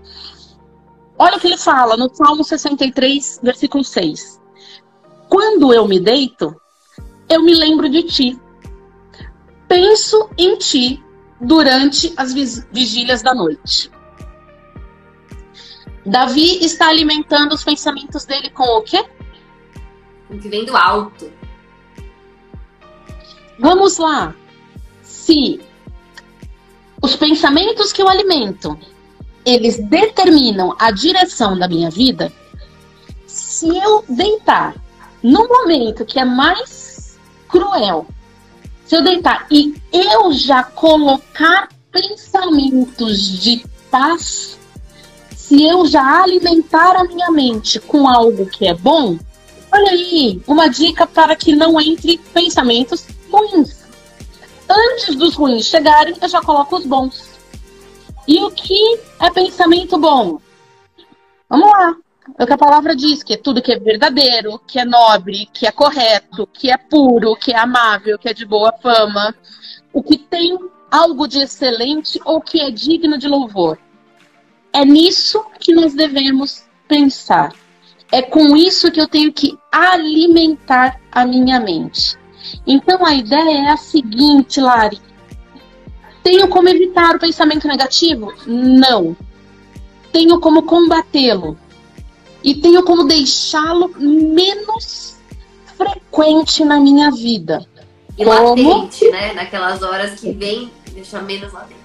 Olha 1.17 1.37
o 1.37 1.39
que 1.39 1.47
ele 1.47 1.57
fala 1.57 1.95
no 1.95 2.13
Salmo 2.13 2.43
63, 2.43 3.39
versículo 3.41 3.83
6. 3.83 4.41
Quando 5.29 5.73
eu 5.73 5.87
me 5.87 5.99
deito, 5.99 6.55
eu 7.29 7.41
me 7.41 7.53
lembro 7.53 7.89
de 7.89 8.03
ti. 8.03 8.39
Penso 9.67 10.29
em 10.37 10.57
ti 10.57 11.03
durante 11.39 12.13
as 12.17 12.33
vigílias 12.71 13.21
da 13.21 13.33
noite. 13.33 13.91
Davi 16.05 16.63
está 16.63 16.89
alimentando 16.89 17.53
os 17.53 17.63
pensamentos 17.63 18.25
dele 18.25 18.49
com 18.51 18.63
o 18.63 18.83
quê? 18.83 19.03
O 20.29 20.37
que 20.37 20.49
vem 20.49 20.65
do 20.65 20.75
alto. 20.77 21.31
Vamos 23.57 23.97
lá. 23.97 24.35
Se 25.01 25.59
os 27.01 27.15
pensamentos 27.15 27.91
que 27.91 28.01
eu 28.01 28.07
alimento 28.07 28.77
eles 29.45 29.77
determinam 29.77 30.75
a 30.79 30.91
direção 30.91 31.57
da 31.57 31.67
minha 31.67 31.89
vida, 31.89 32.31
se 33.27 33.67
eu 33.77 34.03
deitar 34.09 34.75
no 35.21 35.47
momento 35.47 36.05
que 36.05 36.19
é 36.19 36.25
mais 36.25 37.17
cruel, 37.47 38.07
se 38.85 38.95
eu 38.95 39.03
deitar 39.03 39.45
e 39.51 39.75
eu 39.93 40.31
já 40.33 40.63
colocar 40.63 41.69
pensamentos 41.91 43.39
de 43.39 43.63
paz, 43.89 44.57
se 45.35 45.63
eu 45.63 45.85
já 45.85 46.23
alimentar 46.23 46.95
a 46.95 47.03
minha 47.03 47.31
mente 47.31 47.79
com 47.79 48.07
algo 48.07 48.47
que 48.47 48.67
é 48.67 48.73
bom, 48.73 49.17
olha 49.71 49.91
aí, 49.91 50.41
uma 50.47 50.67
dica 50.67 51.05
para 51.05 51.35
que 51.35 51.55
não 51.55 51.79
entre 51.79 52.17
pensamentos 52.33 53.05
ruins. 53.31 53.85
Antes 54.67 55.15
dos 55.15 55.35
ruins 55.35 55.65
chegarem, 55.65 56.15
eu 56.19 56.27
já 56.27 56.41
coloco 56.41 56.77
os 56.77 56.85
bons. 56.85 57.34
E 58.27 58.39
o 58.43 58.51
que 58.51 58.99
é 59.19 59.29
pensamento 59.29 59.97
bom? 59.97 60.39
Vamos 61.49 61.69
lá. 61.69 61.95
É 62.39 62.43
o 62.43 62.47
que 62.47 62.53
a 62.53 62.57
palavra 62.57 62.95
diz, 62.95 63.21
que 63.21 63.33
é 63.33 63.37
tudo 63.37 63.61
que 63.61 63.71
é 63.71 63.79
verdadeiro, 63.79 64.59
que 64.65 64.79
é 64.79 64.85
nobre, 64.85 65.47
que 65.53 65.67
é 65.67 65.71
correto, 65.71 66.47
que 66.47 66.71
é 66.71 66.77
puro, 66.77 67.35
que 67.35 67.51
é 67.53 67.59
amável, 67.59 68.17
que 68.17 68.27
é 68.27 68.33
de 68.33 68.45
boa 68.45 68.73
fama, 68.81 69.35
o 69.93 70.01
que 70.01 70.17
tem 70.17 70.57
algo 70.89 71.27
de 71.27 71.39
excelente 71.39 72.19
ou 72.25 72.41
que 72.41 72.59
é 72.59 72.71
digno 72.71 73.17
de 73.17 73.27
louvor. 73.27 73.77
É 74.73 74.83
nisso 74.83 75.45
que 75.59 75.73
nós 75.73 75.93
devemos 75.93 76.63
pensar. 76.87 77.53
É 78.11 78.21
com 78.21 78.55
isso 78.55 78.91
que 78.91 78.99
eu 78.99 79.07
tenho 79.07 79.31
que 79.31 79.57
alimentar 79.71 80.99
a 81.11 81.25
minha 81.25 81.59
mente. 81.59 82.17
Então 82.65 83.05
a 83.05 83.13
ideia 83.13 83.67
é 83.67 83.69
a 83.69 83.77
seguinte, 83.77 84.59
Lari: 84.59 84.99
tenho 86.25 86.47
como 86.47 86.67
evitar 86.67 87.15
o 87.15 87.19
pensamento 87.19 87.67
negativo? 87.67 88.33
Não. 88.47 89.15
Tenho 90.11 90.39
como 90.39 90.63
combatê-lo. 90.63 91.55
E 92.43 92.55
tenho 92.55 92.81
como 92.81 93.03
deixá-lo 93.03 93.93
menos 93.99 95.17
frequente 95.77 96.65
na 96.65 96.79
minha 96.79 97.11
vida. 97.11 97.63
E 98.17 98.25
como... 98.25 98.49
latente, 98.49 99.07
né? 99.11 99.33
Naquelas 99.33 99.83
horas 99.83 100.19
que 100.19 100.31
vem, 100.31 100.71
deixar 100.93 101.21
menos 101.21 101.53
latente. 101.53 101.75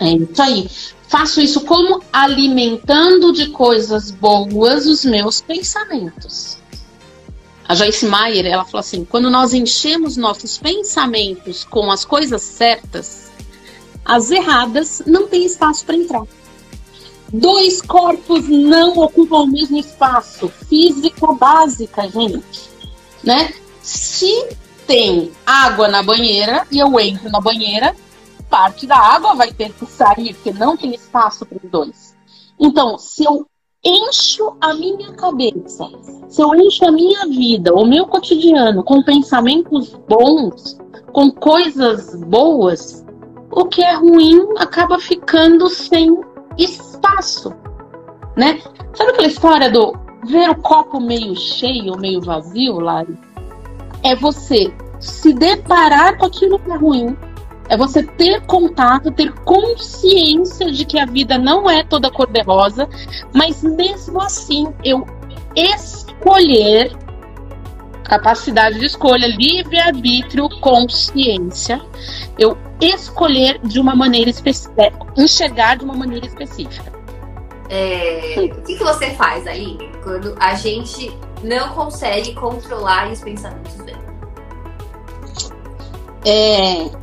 É 0.00 0.14
isso 0.14 0.42
aí. 0.42 0.68
Faço 1.06 1.40
isso 1.40 1.60
como 1.60 2.02
alimentando 2.12 3.32
de 3.32 3.50
coisas 3.50 4.10
boas 4.10 4.84
os 4.84 5.04
meus 5.04 5.40
pensamentos. 5.40 6.58
A 7.68 7.74
Joyce 7.74 8.06
Meyer, 8.06 8.46
ela 8.46 8.64
falou 8.64 8.80
assim: 8.80 9.04
quando 9.04 9.30
nós 9.30 9.52
enchemos 9.52 10.16
nossos 10.16 10.58
pensamentos 10.58 11.64
com 11.64 11.90
as 11.90 12.04
coisas 12.04 12.42
certas, 12.42 13.30
as 14.04 14.30
erradas 14.30 15.02
não 15.06 15.28
têm 15.28 15.44
espaço 15.44 15.84
para 15.84 15.96
entrar. 15.96 16.24
Dois 17.32 17.80
corpos 17.80 18.46
não 18.48 18.98
ocupam 18.98 19.38
o 19.38 19.46
mesmo 19.46 19.78
espaço. 19.78 20.48
Física 20.68 21.32
básica, 21.32 22.08
gente. 22.08 22.68
Né? 23.24 23.54
Se 23.80 24.48
tem 24.86 25.32
água 25.46 25.88
na 25.88 26.02
banheira 26.02 26.66
e 26.70 26.78
eu 26.78 27.00
entro 27.00 27.30
na 27.30 27.40
banheira, 27.40 27.96
parte 28.50 28.86
da 28.86 28.98
água 28.98 29.34
vai 29.34 29.50
ter 29.50 29.72
que 29.72 29.86
sair, 29.86 30.34
porque 30.34 30.52
não 30.52 30.76
tem 30.76 30.94
espaço 30.94 31.46
para 31.46 31.56
os 31.56 31.70
dois. 31.70 32.14
Então, 32.60 32.98
se 32.98 33.24
eu 33.24 33.46
encho 33.84 34.56
a 34.60 34.72
minha 34.74 35.12
cabeça, 35.14 35.88
se 36.28 36.40
eu 36.40 36.54
encho 36.54 36.84
a 36.86 36.92
minha 36.92 37.26
vida, 37.26 37.74
o 37.74 37.84
meu 37.84 38.06
cotidiano 38.06 38.84
com 38.84 39.02
pensamentos 39.02 39.94
bons, 40.08 40.78
com 41.12 41.30
coisas 41.30 42.14
boas, 42.14 43.04
o 43.50 43.64
que 43.64 43.82
é 43.82 43.94
ruim 43.94 44.40
acaba 44.56 44.98
ficando 44.98 45.68
sem 45.68 46.16
espaço, 46.56 47.52
né? 48.36 48.60
Sabe 48.94 49.10
aquela 49.10 49.26
história 49.26 49.70
do 49.70 49.92
ver 50.26 50.50
o 50.50 50.54
copo 50.62 51.00
meio 51.00 51.34
cheio 51.34 51.92
ou 51.92 51.98
meio 51.98 52.20
vazio, 52.20 52.78
Lari? 52.78 53.18
É 54.04 54.14
você 54.14 54.72
se 55.00 55.32
deparar 55.32 56.16
com 56.18 56.26
aquilo 56.26 56.58
que 56.60 56.70
é 56.70 56.76
ruim 56.76 57.16
é 57.72 57.76
você 57.76 58.02
ter 58.02 58.42
contato, 58.42 59.10
ter 59.10 59.32
consciência 59.32 60.70
de 60.70 60.84
que 60.84 60.98
a 60.98 61.06
vida 61.06 61.38
não 61.38 61.70
é 61.70 61.82
toda 61.82 62.10
cor-de-rosa, 62.10 62.86
mas 63.32 63.62
mesmo 63.62 64.20
assim 64.20 64.66
eu 64.84 65.06
escolher 65.56 66.94
capacidade 68.04 68.78
de 68.78 68.84
escolha, 68.84 69.26
livre-arbítrio, 69.26 70.50
consciência, 70.60 71.80
eu 72.38 72.58
escolher 72.78 73.58
de 73.64 73.80
uma 73.80 73.96
maneira 73.96 74.28
específica, 74.28 74.92
enxergar 75.16 75.78
de 75.78 75.84
uma 75.84 75.94
maneira 75.94 76.26
específica. 76.26 76.92
É, 77.70 78.50
o 78.52 78.62
que, 78.64 78.76
que 78.76 78.84
você 78.84 79.12
faz, 79.12 79.46
Aline, 79.46 79.90
quando 80.02 80.36
a 80.38 80.54
gente 80.56 81.10
não 81.42 81.70
consegue 81.70 82.34
controlar 82.34 83.10
os 83.10 83.22
pensamentos 83.22 83.76
dela? 83.76 84.02
É, 86.26 87.01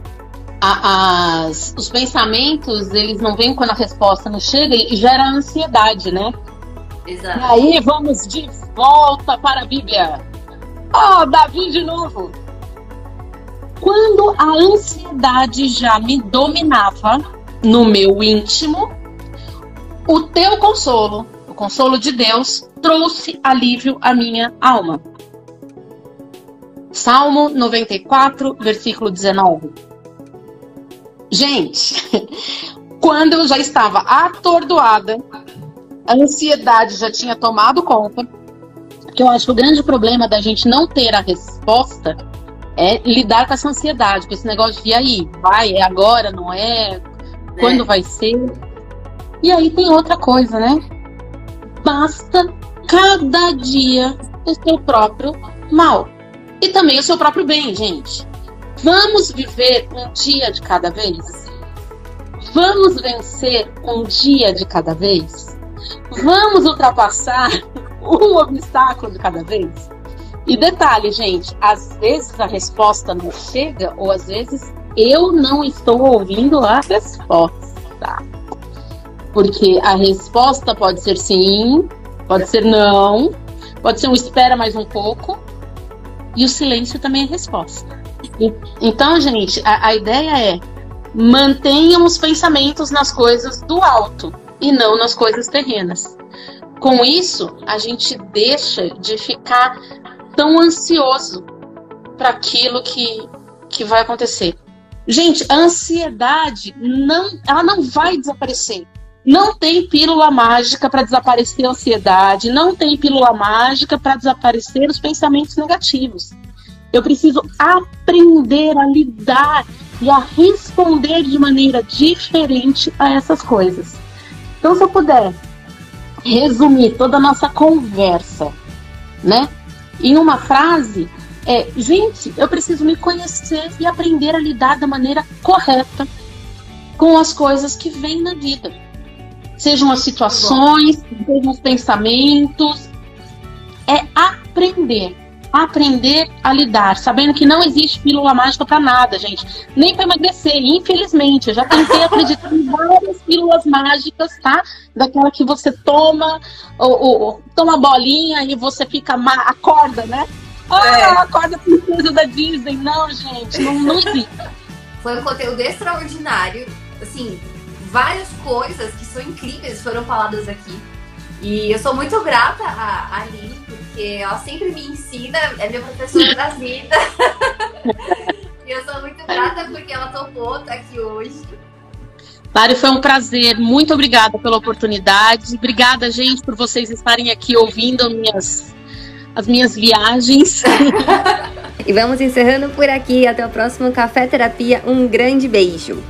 a, 0.62 1.46
as, 1.46 1.74
os 1.78 1.90
pensamentos, 1.90 2.92
eles 2.92 3.22
não 3.22 3.36
vêm 3.36 3.56
quando 3.56 3.72
a 3.72 3.76
resposta 3.76 4.30
não 4.30 4.40
chega 4.40 4.76
e 4.76 4.96
gera 4.96 5.30
ansiedade, 5.30 6.12
né? 6.12 6.34
Exato. 7.08 7.40
E 7.40 7.44
aí 7.44 7.80
vamos 7.80 8.28
de 8.28 8.50
volta 8.76 9.38
para 9.38 9.62
a 9.62 9.66
Bíblia. 9.66 10.22
Oh, 10.94 11.26
Davi 11.26 11.72
de 11.72 11.84
novo. 11.84 12.32
Quando 13.80 14.36
a 14.38 14.46
ansiedade 14.46 15.68
já 15.70 16.00
me 16.00 16.22
dominava 16.22 17.20
no 17.64 17.86
meu 17.86 18.22
íntimo, 18.22 18.92
o 20.08 20.22
teu 20.24 20.58
consolo, 20.58 21.26
o 21.48 21.54
consolo 21.54 21.98
de 21.98 22.12
Deus, 22.12 22.70
trouxe 22.82 23.40
alívio 23.44 23.98
à 24.02 24.14
minha 24.14 24.54
alma. 24.60 25.02
Salmo 26.92 27.50
94, 27.50 28.58
versículo 28.60 29.10
19. 29.10 29.89
Gente, 31.32 31.96
quando 33.02 33.34
eu 33.34 33.48
já 33.48 33.58
estava 33.58 34.00
atordoada, 34.00 35.18
a 36.08 36.14
ansiedade 36.14 36.96
já 36.96 37.12
tinha 37.12 37.36
tomado 37.36 37.84
conta, 37.84 38.28
que 39.16 39.22
eu 39.22 39.30
acho 39.30 39.46
que 39.46 39.52
o 39.52 39.56
grande 39.56 39.84
problema 39.84 40.28
da 40.28 40.42
gente 40.42 40.68
não 40.68 40.88
ter 40.88 41.14
a 41.14 41.22
resposta 41.22 42.18
é 42.76 42.98
lidar 43.06 43.46
com 43.46 43.54
essa 43.54 43.70
ansiedade, 43.70 44.28
com 44.28 44.34
esse 44.34 44.48
negócio 44.48 44.82
de 44.82 44.90
e 44.90 44.94
aí, 44.94 45.30
vai, 45.42 45.74
é 45.74 45.82
agora, 45.84 46.32
não 46.32 46.52
é? 46.54 47.02
Quando 47.60 47.82
é. 47.82 47.86
vai 47.86 48.02
ser? 48.02 48.38
E 49.44 49.52
aí 49.52 49.70
tem 49.70 49.90
outra 49.90 50.18
coisa, 50.18 50.60
né? 50.60 50.80
Basta 51.84 52.52
cada 52.88 53.52
dia 53.52 54.18
o 54.46 54.54
seu 54.54 54.80
próprio 54.80 55.34
mal. 55.72 56.08
E 56.62 56.70
também 56.70 57.00
o 57.00 57.04
seu 57.04 57.18
próprio 57.18 57.46
bem, 57.46 57.76
gente. 57.76 58.29
Vamos 58.84 59.32
viver 59.32 59.90
um 59.94 60.12
dia 60.14 60.52
de 60.52 60.62
cada 60.62 60.90
vez? 60.90 61.50
Vamos 62.54 63.02
vencer 63.02 63.70
um 63.84 64.04
dia 64.04 64.54
de 64.54 64.66
cada 64.66 64.94
vez? 64.94 65.60
Vamos 66.24 66.66
ultrapassar 66.66 67.50
um 68.02 68.38
obstáculo 68.38 69.12
de 69.12 69.20
cada 69.20 69.44
vez? 69.44 69.70
E 70.48 70.56
detalhe, 70.56 71.12
gente, 71.12 71.56
às 71.60 71.98
vezes 71.98 72.40
a 72.40 72.46
resposta 72.46 73.14
não 73.14 73.32
chega, 73.32 73.94
ou 73.98 74.12
às 74.12 74.26
vezes 74.28 74.74
eu 74.96 75.34
não 75.34 75.62
estou 75.62 76.02
ouvindo 76.02 76.60
a 76.60 76.80
resposta. 76.80 78.24
Porque 79.34 79.80
a 79.84 79.96
resposta 79.96 80.74
pode 80.74 81.02
ser 81.02 81.18
sim, 81.18 81.88
pode 82.28 82.48
ser 82.48 82.64
não, 82.64 83.32
pode 83.82 84.00
ser 84.00 84.08
um 84.08 84.14
espera 84.14 84.56
mais 84.56 84.74
um 84.74 84.86
pouco, 84.86 85.38
e 86.36 86.46
o 86.46 86.50
silêncio 86.50 86.98
também 86.98 87.24
é 87.24 87.26
resposta. 87.26 88.00
Então, 88.82 89.20
gente, 89.20 89.62
a, 89.66 89.88
a 89.88 89.96
ideia 89.96 90.56
é 90.56 90.60
mantenham 91.14 92.06
os 92.06 92.18
pensamentos 92.18 92.92
nas 92.92 93.12
coisas 93.12 93.62
do 93.62 93.82
alto 93.82 94.34
e 94.62 94.72
não 94.72 94.98
nas 94.98 95.14
coisas 95.14 95.48
terrenas. 95.48 96.18
Com 96.80 97.04
isso, 97.04 97.58
a 97.66 97.78
gente 97.78 98.18
deixa 98.32 98.90
de 98.90 99.18
ficar 99.18 99.78
tão 100.36 100.60
ansioso 100.60 101.44
para 102.18 102.30
aquilo 102.30 102.82
que, 102.84 103.28
que 103.70 103.84
vai 103.84 104.02
acontecer. 104.02 104.56
Gente, 105.08 105.46
a 105.50 105.56
ansiedade 105.56 106.76
não, 106.80 107.30
ela 107.48 107.64
não 107.64 107.82
vai 107.82 108.18
desaparecer. 108.18 108.88
Não 109.26 109.54
tem 109.58 109.88
pílula 109.88 110.32
mágica 110.32 110.90
para 110.90 111.04
desaparecer 111.04 111.66
a 111.66 111.72
ansiedade, 111.72 112.52
não 112.52 112.76
tem 112.76 112.98
pílula 112.98 113.34
mágica 113.34 113.98
para 113.98 114.16
desaparecer 114.16 114.90
os 114.90 115.00
pensamentos 115.00 115.56
negativos. 115.58 116.32
Eu 116.92 117.04
preciso 117.04 117.42
aprender 117.58 118.78
a 118.78 118.86
lidar 118.86 119.66
e 120.02 120.10
a 120.10 120.20
responder 120.20 121.24
de 121.24 121.38
maneira 121.38 121.84
diferente 121.84 122.92
a 122.98 123.14
essas 123.14 123.42
coisas. 123.42 123.96
Então, 124.60 124.76
se 124.76 124.84
eu 124.84 124.90
puder 124.90 125.34
resumir 126.24 126.96
toda 126.98 127.18
a 127.18 127.20
nossa 127.20 127.48
conversa, 127.50 128.52
né, 129.24 129.50
em 130.02 130.18
uma 130.18 130.38
frase, 130.38 131.10
é, 131.46 131.68
gente, 131.76 132.34
eu 132.38 132.48
preciso 132.48 132.86
me 132.86 132.96
conhecer 132.96 133.72
e 133.80 133.86
aprender 133.86 134.36
a 134.36 134.40
lidar 134.40 134.80
da 134.80 134.88
maneira 134.88 135.26
correta 135.42 136.08
com 136.98 137.18
as 137.18 137.34
coisas 137.34 137.76
que 137.76 137.90
vêm 137.90 138.22
na 138.22 138.34
vida. 138.34 138.72
Sejam 139.58 139.92
as 139.92 140.02
situações, 140.02 141.04
sejam 141.26 141.52
os 141.52 141.60
pensamentos. 141.60 142.90
É 143.88 144.06
aprender 144.16 145.16
aprender 145.52 146.30
a 146.44 146.54
lidar, 146.54 146.98
sabendo 146.98 147.34
que 147.34 147.46
não 147.46 147.64
existe 147.64 148.00
pílula 148.00 148.34
mágica 148.34 148.66
para 148.66 148.80
nada, 148.80 149.18
gente. 149.18 149.46
Nem 149.76 149.96
para 149.96 150.04
emagrecer, 150.04 150.58
infelizmente. 150.58 151.50
Eu 151.50 151.56
já 151.56 151.66
tentei 151.66 152.04
acreditar 152.04 152.54
em 152.54 152.66
várias 152.66 153.22
pílulas 153.24 153.66
mágicas, 153.66 154.38
tá? 154.42 154.62
Daquela 154.96 155.32
que 155.32 155.44
você 155.44 155.72
toma, 155.72 156.40
ou, 156.78 157.02
ou 157.02 157.44
toma 157.56 157.78
bolinha 157.78 158.44
e 158.44 158.56
você 158.56 158.86
fica 158.86 159.16
acorda, 159.48 160.06
né? 160.06 160.28
Ah, 160.70 160.88
é. 160.88 161.04
acorda 161.04 161.58
princesa 161.58 162.12
da 162.12 162.24
Disney. 162.26 162.78
Não, 162.78 163.10
gente, 163.10 163.60
não, 163.62 163.80
não 163.80 164.00
existe. 164.00 164.30
Foi 165.02 165.20
um 165.20 165.24
conteúdo 165.24 165.60
extraordinário. 165.60 166.68
Assim, 167.02 167.40
várias 167.92 168.28
coisas 168.44 168.94
que 168.94 169.06
são 169.06 169.22
incríveis 169.22 169.82
foram 169.82 170.04
faladas 170.06 170.48
aqui. 170.48 170.80
E 171.42 171.72
eu 171.72 171.80
sou 171.80 171.96
muito 171.96 172.22
grata 172.24 172.64
a, 172.64 173.08
a 173.16 173.22
Aline, 173.22 173.56
porque 173.66 174.20
ela 174.22 174.38
sempre 174.40 174.72
me 174.72 174.88
ensina, 174.88 175.38
é 175.58 175.70
minha 175.70 175.82
professora 175.82 176.36
da 176.36 176.50
vida. 176.50 176.96
e 178.66 178.72
eu 178.72 178.84
sou 178.84 179.02
muito 179.02 179.26
grata 179.26 179.66
porque 179.66 179.94
ela 179.94 180.08
topou 180.08 180.60
estar 180.60 180.74
aqui 180.74 181.00
hoje. 181.00 181.42
Lari, 182.54 182.76
foi 182.76 182.90
um 182.90 183.00
prazer. 183.00 183.58
Muito 183.58 183.94
obrigada 183.94 184.38
pela 184.38 184.58
oportunidade. 184.58 185.56
Obrigada, 185.56 186.12
gente, 186.12 186.42
por 186.42 186.56
vocês 186.56 186.90
estarem 186.90 187.32
aqui 187.32 187.56
ouvindo 187.56 188.10
minhas, 188.10 188.76
as 189.36 189.48
minhas 189.48 189.76
viagens. 189.76 190.64
e 191.86 191.94
vamos 191.94 192.20
encerrando 192.20 192.70
por 192.70 192.90
aqui. 192.90 193.28
Até 193.28 193.46
o 193.46 193.50
próximo 193.50 193.92
Café 193.92 194.28
Terapia. 194.28 194.84
Um 194.86 195.08
grande 195.08 195.48
beijo. 195.48 196.04